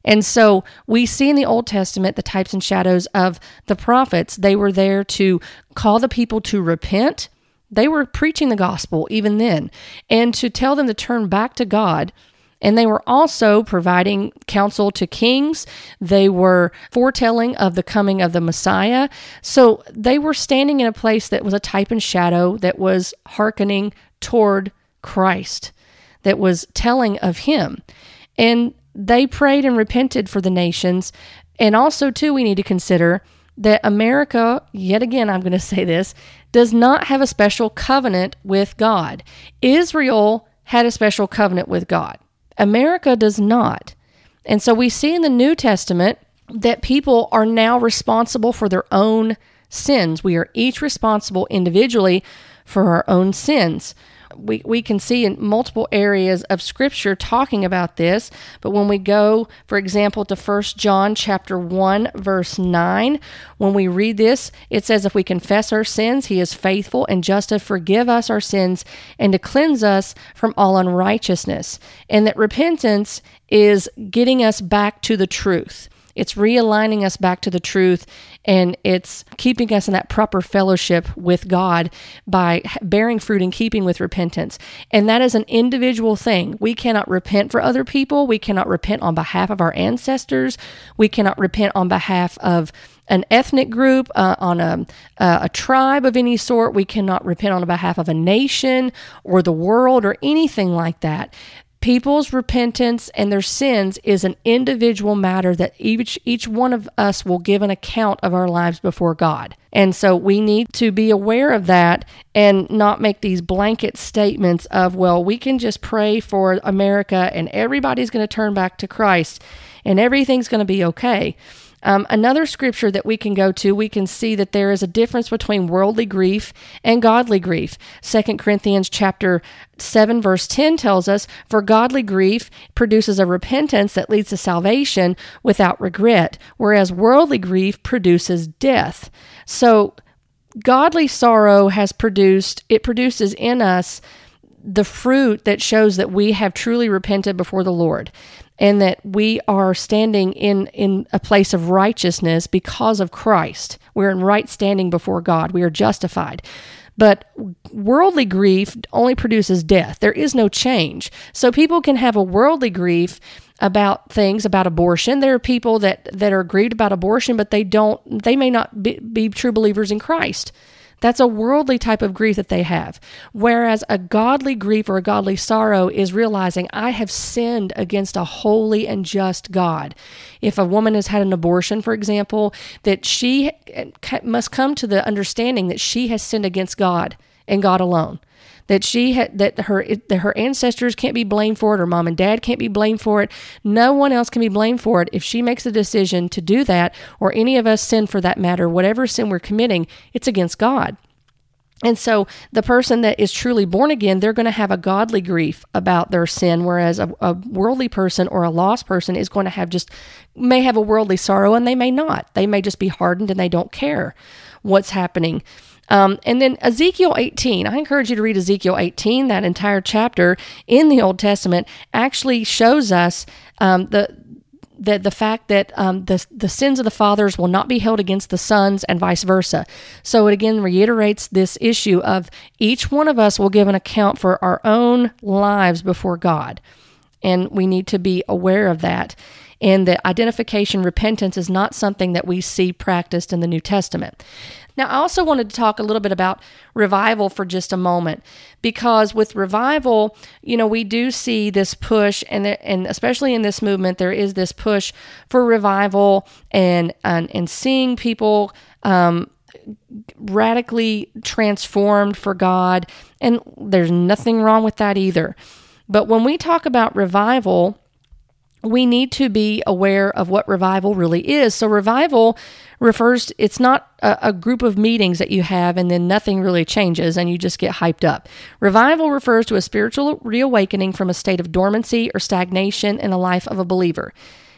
[0.09, 4.36] And so we see in the Old Testament the types and shadows of the prophets.
[4.36, 5.38] They were there to
[5.74, 7.28] call the people to repent.
[7.70, 9.70] They were preaching the gospel even then
[10.09, 12.14] and to tell them to turn back to God.
[12.62, 15.66] And they were also providing counsel to kings.
[16.00, 19.11] They were foretelling of the coming of the Messiah.
[19.42, 23.12] So they were standing in a place that was a type and shadow that was
[23.26, 25.70] hearkening toward Christ,
[26.22, 27.82] that was telling of Him.
[28.38, 31.12] And they prayed and repented for the nations.
[31.59, 33.22] And also, too, we need to consider
[33.57, 36.14] that America, yet again, I'm going to say this,
[36.51, 39.22] does not have a special covenant with God.
[39.62, 42.18] Israel had a special covenant with God.
[42.59, 43.94] America does not.
[44.44, 46.18] And so we see in the New Testament
[46.53, 49.36] that people are now responsible for their own
[49.68, 50.24] sins.
[50.24, 52.24] We are each responsible individually
[52.64, 53.94] for our own sins
[54.39, 58.30] we, we can see in multiple areas of scripture talking about this
[58.61, 63.20] but when we go for example to First john chapter 1 verse 9
[63.59, 67.24] when we read this it says if we confess our sins he is faithful and
[67.24, 68.84] just to forgive us our sins
[69.18, 71.78] and to cleanse us from all unrighteousness
[72.09, 75.89] and that repentance is getting us back to the truth
[76.19, 78.07] it's realigning us back to the truth
[78.45, 81.91] and it's keeping us in that proper fellowship with God
[82.27, 84.59] by bearing fruit in keeping with repentance.
[84.91, 86.57] And that is an individual thing.
[86.61, 88.27] We cannot repent for other people.
[88.27, 90.57] We cannot repent on behalf of our ancestors.
[90.97, 92.73] We cannot repent on behalf of
[93.09, 94.87] an ethnic group, uh, on a,
[95.19, 96.75] uh, a tribe of any sort.
[96.75, 98.93] We cannot repent on behalf of a nation
[99.25, 101.35] or the world or anything like that
[101.81, 107.24] people's repentance and their sins is an individual matter that each each one of us
[107.24, 109.57] will give an account of our lives before God.
[109.72, 112.05] And so we need to be aware of that
[112.35, 117.49] and not make these blanket statements of well we can just pray for America and
[117.51, 119.43] everybody's going to turn back to Christ
[119.85, 121.37] and everything's going to be okay.
[121.83, 124.89] Um, another scripture that we can go to, we can see that there is a
[124.89, 126.53] difference between worldly grief
[126.83, 127.79] and godly grief.
[128.03, 129.43] Second Corinthians chapter
[129.79, 135.16] 7 verse 10 tells us, For godly grief produces a repentance that leads to salvation
[135.43, 139.11] without regret, whereas worldly grief produces death.
[139.47, 139.95] So
[140.64, 144.01] godly sorrow has produced, it produces in us
[144.62, 148.11] the fruit that shows that we have truly repented before the Lord
[148.59, 153.78] and that we are standing in in a place of righteousness because of Christ.
[153.94, 155.52] We're in right standing before God.
[155.52, 156.42] We are justified.
[156.96, 157.30] But
[157.72, 160.00] worldly grief only produces death.
[160.00, 161.12] There is no change.
[161.32, 163.20] So people can have a worldly grief
[163.61, 165.20] about things about abortion.
[165.20, 168.82] There are people that that are grieved about abortion, but they don't they may not
[168.82, 170.52] be, be true believers in Christ.
[171.01, 173.01] That's a worldly type of grief that they have.
[173.32, 178.24] Whereas a godly grief or a godly sorrow is realizing I have sinned against a
[178.24, 179.94] holy and just God.
[180.40, 183.90] If a woman has had an abortion, for example, that she eh,
[184.22, 188.20] must come to the understanding that she has sinned against God and God alone
[188.69, 192.07] that she had that her that her ancestors can't be blamed for it, her mom
[192.07, 193.31] and dad can't be blamed for it.
[193.64, 196.64] No one else can be blamed for it if she makes a decision to do
[196.64, 198.69] that, or any of us sin for that matter.
[198.69, 200.97] Whatever sin we're committing, it's against God.
[201.85, 205.21] And so the person that is truly born again, they're going to have a godly
[205.21, 209.45] grief about their sin, whereas a, a, worldly person or a lost person is going
[209.45, 209.89] to have just,
[210.35, 212.35] may have a worldly sorrow and they may not.
[212.35, 214.16] They may just be hardened and they don't care
[214.62, 215.43] what's happening.
[215.89, 219.28] Um, and then Ezekiel 18, I encourage you to read Ezekiel 18.
[219.28, 220.36] That entire chapter
[220.66, 223.26] in the Old Testament actually shows us
[223.59, 224.16] um, the
[224.80, 227.99] the, the fact that um, the, the sins of the fathers will not be held
[227.99, 229.66] against the sons and vice versa.
[230.05, 232.30] So it again reiterates this issue of
[232.61, 236.61] each one of us will give an account for our own lives before God.
[237.24, 239.16] And we need to be aware of that
[239.61, 244.22] and that identification repentance is not something that we see practiced in the New Testament.
[244.79, 246.41] Now, I also wanted to talk a little bit about
[246.72, 248.22] revival for just a moment
[248.62, 253.61] because with revival, you know, we do see this push, and and especially in this
[253.61, 254.93] movement, there is this push
[255.29, 258.55] for revival and and, and seeing people.
[258.85, 259.31] Um,
[260.16, 262.87] radically transformed for God,
[263.20, 265.35] and there's nothing wrong with that either.
[265.89, 267.79] But when we talk about revival,
[268.62, 271.54] we need to be aware of what revival really is.
[271.54, 272.36] So, revival
[272.80, 276.64] refers, it's not a, a, group of meetings that you have and then nothing really
[276.64, 278.28] changes and you just get hyped up.
[278.61, 283.18] Revival refers to a spiritual reawakening from a state of dormancy or stagnation in the
[283.18, 284.12] life of a believer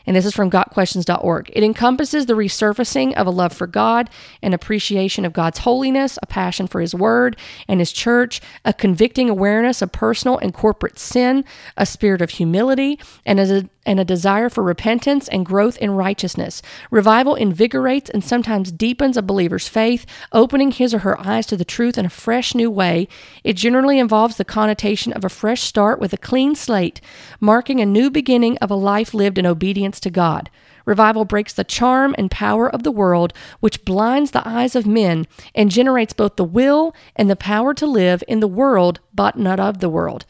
[0.06, 1.50] and this is from gotquestions.org.
[1.52, 4.10] It encompasses the resurfacing of a love for God,
[4.42, 7.36] an appreciation of God's holiness, a passion for His Word
[7.68, 11.44] and His church, a convicting awareness of personal and corporate sin,
[11.76, 16.62] a spirit of humility, and a, and a desire for repentance and growth in righteousness.
[16.90, 21.64] Revival invigorates and sometimes deepens a believer's faith, opening his or her eyes to the
[21.64, 23.08] truth in a fresh new way.
[23.42, 27.00] It generally involves the connotation of a fresh start with a clean slate,
[27.40, 30.50] marking a new beginning of a life lived in obedience to God.
[30.84, 35.26] Revival breaks the charm and power of the world, which blinds the eyes of men
[35.54, 39.58] and generates both the will and the power to live in the world, but not
[39.58, 40.24] of the world.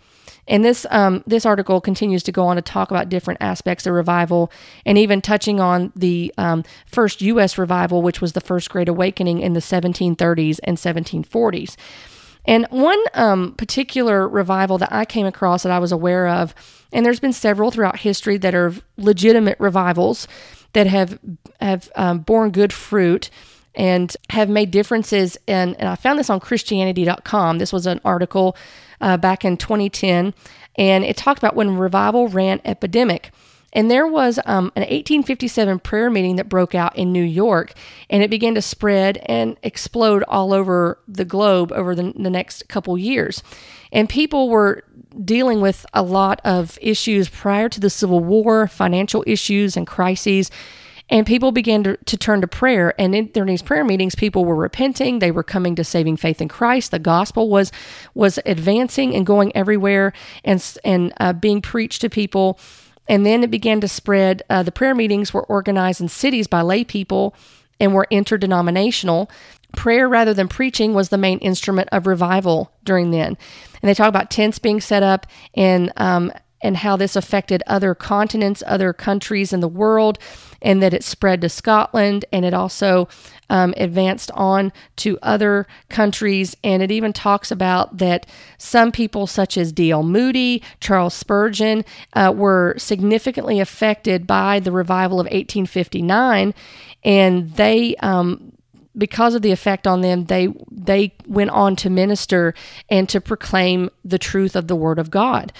[0.50, 3.94] And this um, this article continues to go on to talk about different aspects of
[3.94, 4.50] revival,
[4.84, 7.56] and even touching on the um, first U.S.
[7.56, 11.76] revival, which was the first Great Awakening in the 1730s and 1740s.
[12.46, 16.54] And one um, particular revival that I came across that I was aware of,
[16.92, 20.26] and there's been several throughout history that are legitimate revivals
[20.72, 21.18] that have
[21.60, 23.30] have um, borne good fruit
[23.74, 25.36] and have made differences.
[25.46, 27.58] And, and I found this on Christianity.com.
[27.58, 28.56] This was an article
[29.00, 30.34] uh, back in 2010,
[30.76, 33.30] and it talked about when revival ran epidemic.
[33.72, 37.74] And there was um, an 1857 prayer meeting that broke out in New York,
[38.08, 42.68] and it began to spread and explode all over the globe over the, the next
[42.68, 43.42] couple years.
[43.92, 44.84] And people were
[45.24, 50.50] dealing with a lot of issues prior to the Civil War, financial issues and crises
[51.10, 52.94] and people began to, to turn to prayer.
[52.98, 55.18] And in, during these prayer meetings, people were repenting.
[55.18, 56.92] They were coming to saving faith in Christ.
[56.92, 57.72] The gospel was
[58.14, 60.12] was advancing and going everywhere
[60.44, 62.58] and and uh, being preached to people.
[63.10, 64.44] And then it began to spread.
[64.48, 67.34] Uh, the prayer meetings were organized in cities by lay people
[67.80, 69.28] and were interdenominational.
[69.76, 73.36] Prayer rather than preaching was the main instrument of revival during then.
[73.82, 76.32] And they talk about tents being set up and um,
[76.62, 80.18] and how this affected other continents, other countries in the world,
[80.62, 83.08] and that it spread to Scotland and it also
[83.50, 86.56] um, advanced on to other countries.
[86.64, 88.26] And it even talks about that
[88.56, 90.02] some people, such as D.L.
[90.02, 91.84] Moody, Charles Spurgeon,
[92.14, 96.54] uh, were significantly affected by the revival of 1859,
[97.04, 98.52] and they um,
[98.96, 102.54] because of the effect on them, they they went on to minister
[102.88, 105.52] and to proclaim the truth of the Word of God.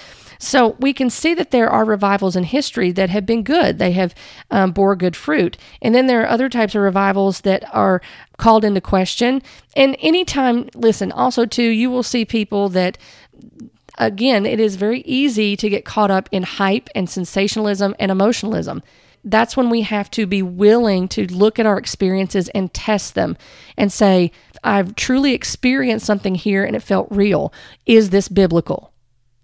[0.42, 3.78] So we can see that there are revivals in history that have been good.
[3.78, 4.14] They have
[4.50, 5.58] um, bore good fruit.
[5.82, 8.00] And then there are other types of revivals that are
[8.38, 9.42] called into question.
[9.76, 12.96] And anytime, listen, also too, you will see people that
[13.98, 18.82] again, it is very easy to get caught up in hype and sensationalism and emotionalism.
[19.22, 23.36] That's when we have to be willing to look at our experiences and test them
[23.76, 24.32] and say,
[24.64, 27.52] I've truly experienced something here and it felt real.
[27.84, 28.89] Is this biblical?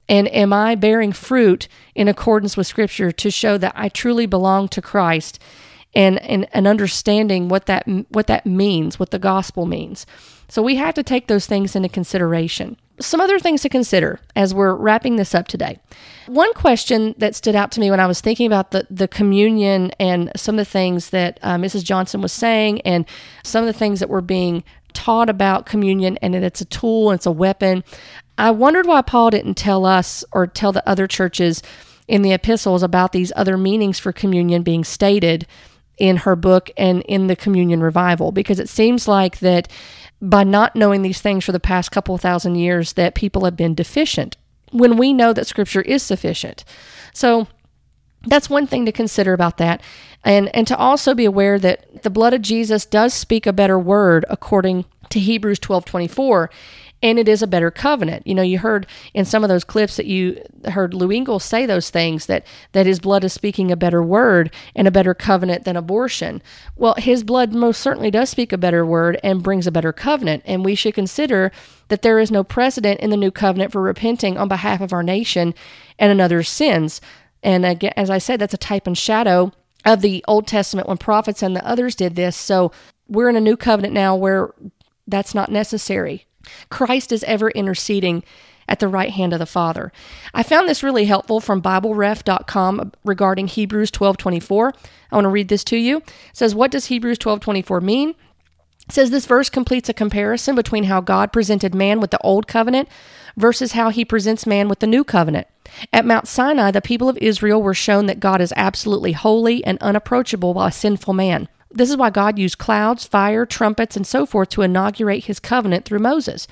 [0.09, 4.68] And am I bearing fruit in accordance with Scripture to show that I truly belong
[4.68, 5.38] to Christ
[5.94, 10.07] and, and, and understanding what that, what that means, what the gospel means?
[10.48, 12.76] So we have to take those things into consideration.
[12.98, 15.78] Some other things to consider as we're wrapping this up today.
[16.28, 19.90] One question that stood out to me when I was thinking about the, the communion
[19.98, 21.84] and some of the things that uh, Mrs.
[21.84, 23.04] Johnson was saying, and
[23.44, 27.11] some of the things that were being taught about communion and that it's a tool
[27.11, 27.84] and it's a weapon.
[28.39, 31.62] I wondered why Paul didn't tell us or tell the other churches
[32.07, 35.47] in the epistles about these other meanings for communion being stated
[35.99, 39.68] in her book and in the communion revival because it seems like that
[40.20, 43.74] by not knowing these things for the past couple thousand years that people have been
[43.74, 44.37] deficient
[44.72, 46.64] when we know that scripture is sufficient.
[47.14, 47.49] So
[48.26, 49.80] that's one thing to consider about that
[50.24, 53.78] and and to also be aware that the blood of Jesus does speak a better
[53.78, 56.49] word according to Hebrews 12:24
[57.07, 58.26] and it is a better covenant.
[58.26, 58.84] You know, you heard
[59.14, 62.84] in some of those clips that you heard Lou Engle say those things that that
[62.84, 66.42] his blood is speaking a better word and a better covenant than abortion.
[66.74, 70.42] Well, his blood most certainly does speak a better word and brings a better covenant,
[70.46, 71.52] and we should consider
[71.86, 75.04] that there is no precedent in the new covenant for repenting on behalf of our
[75.04, 75.54] nation
[76.00, 77.00] and another's sins.
[77.40, 79.52] And again, as I said, that's a type and shadow
[79.84, 82.36] of the Old Testament when prophets and the others did this.
[82.36, 82.72] So
[83.07, 84.52] we're in a new covenant now where
[85.07, 86.26] that's not necessary.
[86.70, 88.22] Christ is ever interceding
[88.68, 89.92] at the right hand of the Father.
[90.34, 94.72] I found this really helpful from BibleRef.com regarding Hebrews 12:24.
[95.11, 95.99] I want to read this to you.
[95.99, 98.14] It says, "What does Hebrews 12:24 mean?"
[98.88, 102.47] It says this verse completes a comparison between how God presented man with the old
[102.47, 102.88] covenant
[103.36, 105.49] versus how he presents man with the new covenant.
[105.92, 109.78] At Mount Sinai, the people of Israel were shown that God is absolutely holy and
[109.80, 111.49] unapproachable by sinful man.
[111.70, 115.84] This is why God used clouds, fire, trumpets, and so forth to inaugurate his covenant
[115.84, 116.46] through Moses.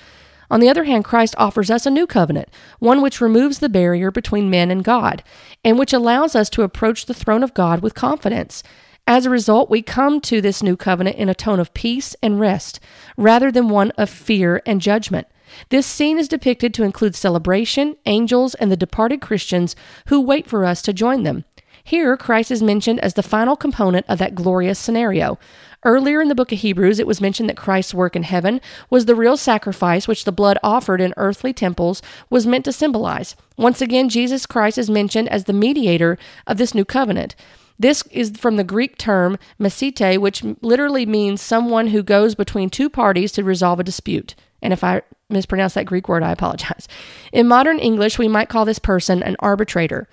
[0.50, 2.48] On the other hand, Christ offers us a new covenant,
[2.78, 5.22] one which removes the barrier between men and God,
[5.64, 8.62] and which allows us to approach the throne of God with confidence.
[9.06, 12.40] As a result, we come to this new covenant in a tone of peace and
[12.40, 12.80] rest,
[13.16, 15.26] rather than one of fear and judgment.
[15.68, 20.64] This scene is depicted to include celebration, angels, and the departed Christians who wait for
[20.64, 21.44] us to join them.
[21.87, 25.39] Here, Christ is mentioned as the final component of that glorious scenario.
[25.85, 29.05] Earlier in the book of Hebrews, it was mentioned that Christ's work in heaven was
[29.05, 33.37] the real sacrifice which the blood offered in earthly temples was meant to symbolize.
[33.59, 36.16] Once again, Jesus Christ is mentioned as the mediator
[36.47, 37.37] of this new covenant.
[37.78, 42.89] This is from the Greek term mesite, which literally means someone who goes between two
[42.89, 44.35] parties to resolve a dispute.
[44.62, 46.89] And if I mispronounced that Greek word, I apologize.
[47.30, 50.09] In modern English, we might call this person an arbitrator.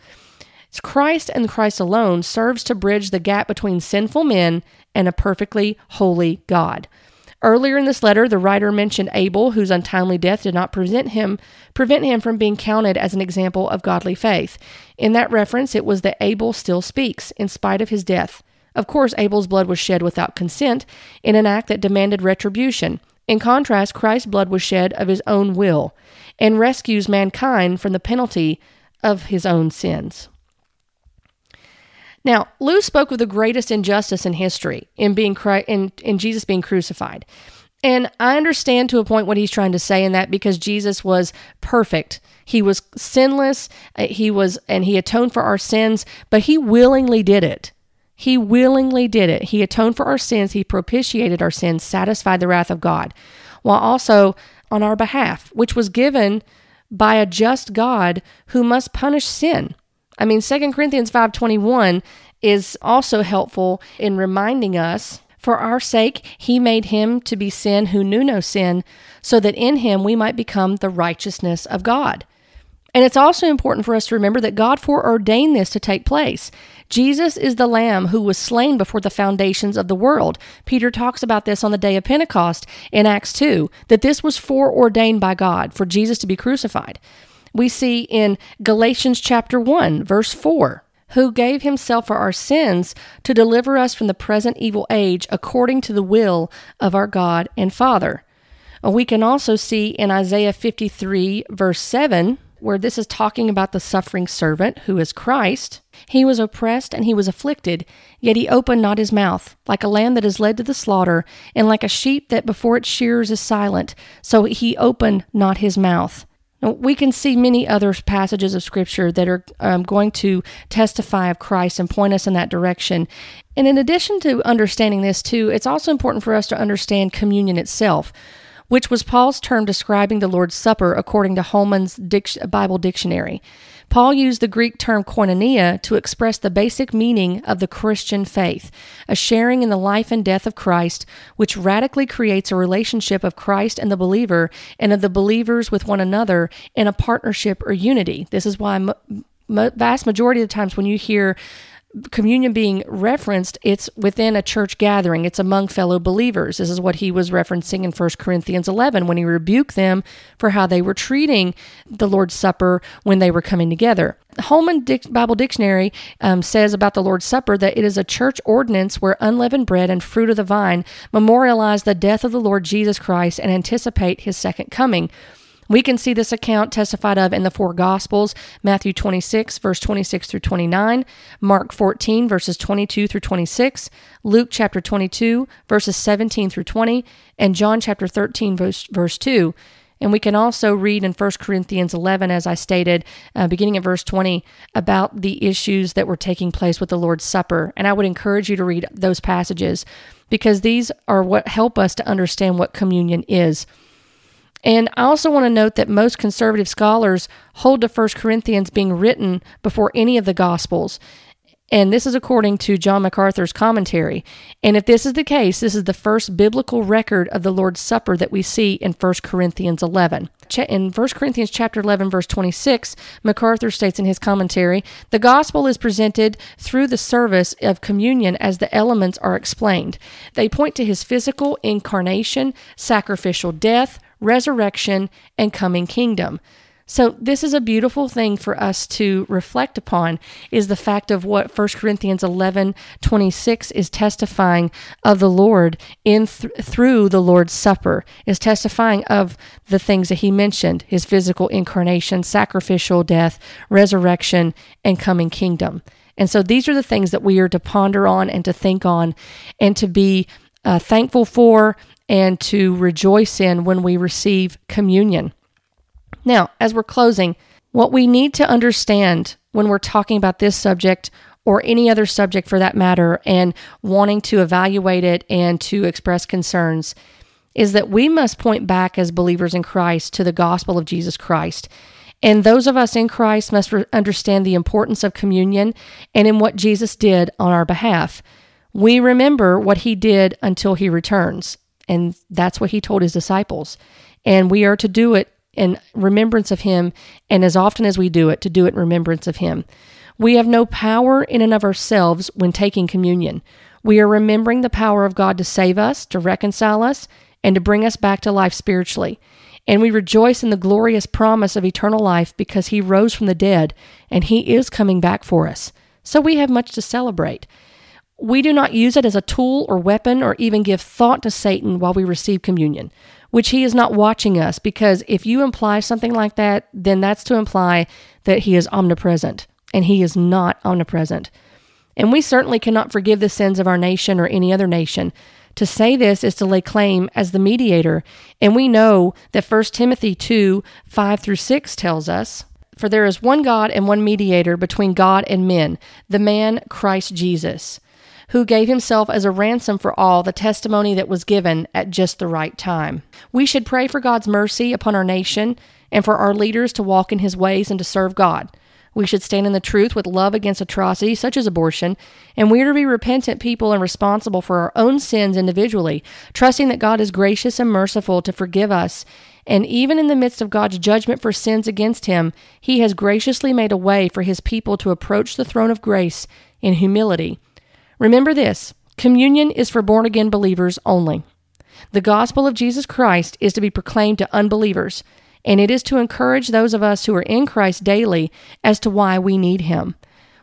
[0.80, 4.64] Christ and Christ alone serves to bridge the gap between sinful men
[4.96, 6.88] and a perfectly holy God.
[7.44, 11.40] Earlier in this letter, the writer mentioned Abel, whose untimely death did not prevent him
[11.74, 14.60] prevent him from being counted as an example of godly faith.
[14.98, 18.44] In that reference, it was that Abel still speaks in spite of his death.
[18.76, 20.86] Of course, Abel's blood was shed without consent
[21.24, 23.00] in an act that demanded retribution.
[23.28, 25.96] In contrast, Christ's blood was shed of his own will
[26.38, 28.60] and rescues mankind from the penalty
[29.04, 30.30] of his own sins.
[32.24, 35.36] Now, Lou spoke of the greatest injustice in history in being
[35.68, 37.26] in, in Jesus being crucified.
[37.84, 41.04] And I understand to a point what he's trying to say in that because Jesus
[41.04, 42.20] was perfect.
[42.46, 47.24] He was sinless, uh, he was and he atoned for our sins, but he willingly
[47.24, 47.72] did it.
[48.16, 49.44] He willingly did it.
[49.46, 53.16] He atoned for our sins, he propitiated our sins, satisfied the wrath of God,
[53.64, 54.36] while also
[54.70, 56.44] on our behalf, which was given
[56.92, 59.74] by a just God who must punish sin.
[60.18, 62.04] I mean, 2 Corinthians 5:21
[62.42, 67.88] is also helpful in reminding us for our sake he made him to be sin
[67.88, 68.84] who knew no sin,
[69.22, 72.26] so that in him we might become the righteousness of God.
[72.94, 76.52] And it's also important for us to remember that God foreordained this to take place.
[76.90, 80.38] Jesus is the Lamb who was slain before the foundations of the world.
[80.66, 84.38] Peter talks about this on the day of Pentecost in Acts 2, that this was
[84.38, 87.00] foreordained by God for Jesus to be crucified
[87.54, 93.34] we see in Galatians chapter 1, verse 4 who gave himself for our sins to
[93.34, 97.74] deliver us from the present evil age according to the will of our God and
[97.74, 98.24] Father.
[98.84, 103.80] We can also see in Isaiah 53, verse 7, where this is talking about the
[103.80, 105.82] suffering servant who is Christ.
[106.08, 107.86] He was oppressed and he was afflicted,
[108.20, 111.26] yet he opened not his mouth, like a lamb that is led to the slaughter,
[111.56, 115.78] and like a sheep that before its shearers is silent, so he opened not his
[115.78, 116.26] mouth.
[116.62, 121.40] We can see many other passages of Scripture that are um, going to testify of
[121.40, 123.08] Christ and point us in that direction.
[123.58, 127.58] And in addition to understanding this, too, it's also important for us to understand communion
[127.58, 128.14] itself,
[128.68, 132.00] which was Paul's term describing the Lord's Supper according to Holman's
[132.48, 133.42] Bible Dictionary.
[133.92, 138.72] Paul used the Greek term koinonia to express the basic meaning of the Christian faith,
[139.10, 143.36] a sharing in the life and death of Christ, which radically creates a relationship of
[143.36, 147.74] Christ and the believer and of the believers with one another in a partnership or
[147.74, 148.28] unity.
[148.32, 148.94] This is why m-
[149.50, 151.36] vast majority of the times when you hear
[152.12, 156.58] communion being referenced, it's within a church gathering, it's among fellow believers.
[156.58, 160.04] This is what he was referencing in 1 Corinthians 11 when he rebuked them
[160.38, 161.54] for how they were treating
[161.90, 164.18] the Lord's Supper when they were coming together.
[164.40, 169.02] Holman Bible Dictionary um, says about the Lord's Supper that it is a church ordinance
[169.02, 172.98] where unleavened bread and fruit of the vine memorialize the death of the Lord Jesus
[172.98, 175.10] Christ and anticipate his second coming.
[175.72, 180.28] We can see this account testified of in the four Gospels Matthew 26, verse 26
[180.28, 181.06] through 29,
[181.40, 183.90] Mark 14, verses 22 through 26,
[184.22, 187.06] Luke chapter 22, verses 17 through 20,
[187.40, 189.56] and John chapter 13, verse, verse 2.
[190.02, 193.84] And we can also read in 1 Corinthians 11, as I stated, uh, beginning at
[193.84, 194.44] verse 20,
[194.76, 197.72] about the issues that were taking place with the Lord's Supper.
[197.78, 199.86] And I would encourage you to read those passages
[200.30, 203.66] because these are what help us to understand what communion is.
[204.64, 208.94] And I also want to note that most conservative scholars hold to 1 Corinthians being
[208.94, 211.00] written before any of the Gospels.
[211.74, 214.26] And this is according to John MacArthur's commentary.
[214.62, 217.80] And if this is the case, this is the first biblical record of the Lord's
[217.80, 220.30] Supper that we see in 1 Corinthians 11.
[220.68, 225.78] In 1 Corinthians chapter 11 verse 26, MacArthur states in his commentary, "The gospel is
[225.78, 229.98] presented through the service of communion as the elements are explained.
[230.34, 236.40] They point to his physical incarnation, sacrificial death, resurrection, and coming kingdom.
[236.92, 240.20] So this is a beautiful thing for us to reflect upon
[240.52, 244.72] is the fact of what 1 Corinthians 11, 26 is testifying
[245.02, 249.38] of the Lord in th- through the Lord's Supper, is testifying of
[249.68, 253.40] the things that he mentioned, his physical incarnation, sacrificial death,
[253.70, 254.54] resurrection,
[254.84, 255.84] and coming kingdom.
[256.18, 258.86] And so these are the things that we are to ponder on and to think
[258.86, 259.16] on
[259.62, 260.28] and to be
[260.64, 261.76] uh, thankful for
[262.12, 265.34] and to rejoice in when we receive communion.
[266.26, 267.38] Now, as we're closing,
[267.72, 271.10] what we need to understand when we're talking about this subject
[271.46, 276.26] or any other subject for that matter and wanting to evaluate it and to express
[276.26, 276.96] concerns
[277.56, 281.16] is that we must point back as believers in Christ to the gospel of Jesus
[281.16, 281.70] Christ.
[282.22, 285.74] And those of us in Christ must re- understand the importance of communion
[286.14, 288.22] and in what Jesus did on our behalf.
[288.74, 291.58] We remember what he did until he returns.
[291.92, 293.78] And that's what he told his disciples.
[294.24, 296.94] And we are to do it in remembrance of him,
[297.30, 299.66] and as often as we do it, to do it in remembrance of him.
[300.18, 303.42] We have no power in and of ourselves when taking communion.
[303.84, 307.10] We are remembering the power of God to save us, to reconcile us,
[307.44, 309.20] and to bring us back to life spiritually.
[309.68, 313.36] And we rejoice in the glorious promise of eternal life because he rose from the
[313.36, 313.74] dead
[314.10, 315.74] and he is coming back for us.
[316.04, 317.48] So we have much to celebrate.
[318.22, 321.32] We do not use it as a tool or weapon or even give thought to
[321.32, 322.92] Satan while we receive communion,
[323.32, 327.24] which he is not watching us because if you imply something like that, then that's
[327.26, 327.88] to imply
[328.26, 331.32] that he is omnipresent and he is not omnipresent.
[331.98, 335.12] And we certainly cannot forgive the sins of our nation or any other nation.
[335.56, 338.04] To say this is to lay claim as the mediator,
[338.40, 342.46] and we know that 1 Timothy 2 5 through 6 tells us,
[342.78, 347.16] For there is one God and one mediator between God and men, the man Christ
[347.16, 347.80] Jesus,
[348.32, 352.18] who gave himself as a ransom for all the testimony that was given at just
[352.18, 353.04] the right time.
[353.34, 355.60] We should pray for God's mercy upon our nation
[355.92, 358.50] and for our leaders to walk in his ways and to serve God.
[358.94, 361.98] We should stand in the truth with love against atrocities such as abortion,
[362.38, 366.02] and we are to be repentant people and responsible for our own sins individually,
[366.34, 369.04] trusting that God is gracious and merciful to forgive us.
[369.46, 372.32] And even in the midst of God's judgment for sins against him,
[372.62, 376.28] he has graciously made a way for his people to approach the throne of grace
[376.62, 377.38] in humility.
[378.02, 381.22] Remember this communion is for born again believers only.
[381.92, 385.04] The gospel of Jesus Christ is to be proclaimed to unbelievers
[385.46, 388.32] and it is to encourage those of us who are in Christ daily
[388.64, 389.94] as to why we need Him.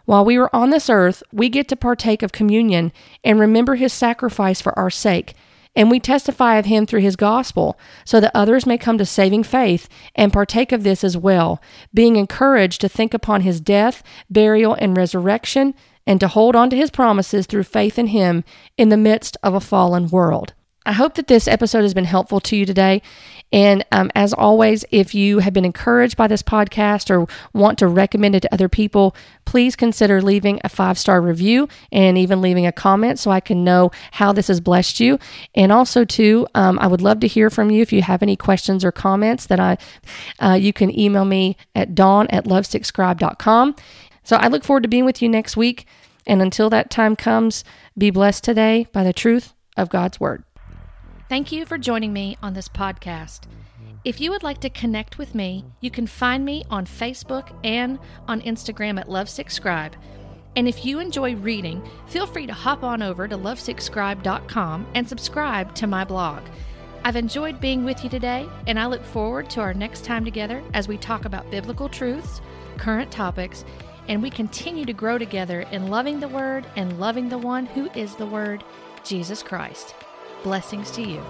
[0.05, 2.93] While we are on this earth, we get to partake of communion
[3.25, 5.35] and remember His sacrifice for our sake,
[5.75, 9.43] and we testify of Him through His gospel, so that others may come to saving
[9.43, 11.61] faith and partake of this as well,
[11.93, 15.75] being encouraged to think upon His death, burial, and resurrection,
[16.09, 18.43] and to hold on to His promises through faith in Him
[18.79, 20.55] in the midst of a fallen world.
[20.87, 23.03] I hope that this episode has been helpful to you today.
[23.53, 27.87] And um, as always, if you have been encouraged by this podcast or want to
[27.87, 29.15] recommend it to other people,
[29.45, 33.65] please consider leaving a five star review and even leaving a comment so I can
[33.65, 35.19] know how this has blessed you.
[35.55, 38.37] And also, too, um, I would love to hear from you if you have any
[38.37, 39.77] questions or comments that I,
[40.41, 43.75] uh, you can email me at dawn at lovesickscribe.com.
[44.29, 45.87] So I look forward to being with you next week.
[46.27, 47.65] And until that time comes,
[47.97, 50.45] be blessed today by the truth of God's word.
[51.31, 53.45] Thank you for joining me on this podcast.
[54.05, 57.99] If you would like to connect with me, you can find me on Facebook and
[58.27, 59.95] on Instagram at lovesickscribe.
[60.57, 65.75] And if you enjoy reading, feel free to hop on over to lovesickscribe.com and subscribe
[65.77, 66.43] to my blog.
[67.03, 70.63] I've enjoyed being with you today, and I look forward to our next time together
[70.75, 72.43] as we talk about biblical truths,
[72.77, 73.65] current topics,
[74.09, 77.91] and we continue to grow together in loving the Word and loving the one who
[77.95, 78.65] is the Word,
[79.05, 79.95] Jesus Christ.
[80.43, 81.23] Blessings to you.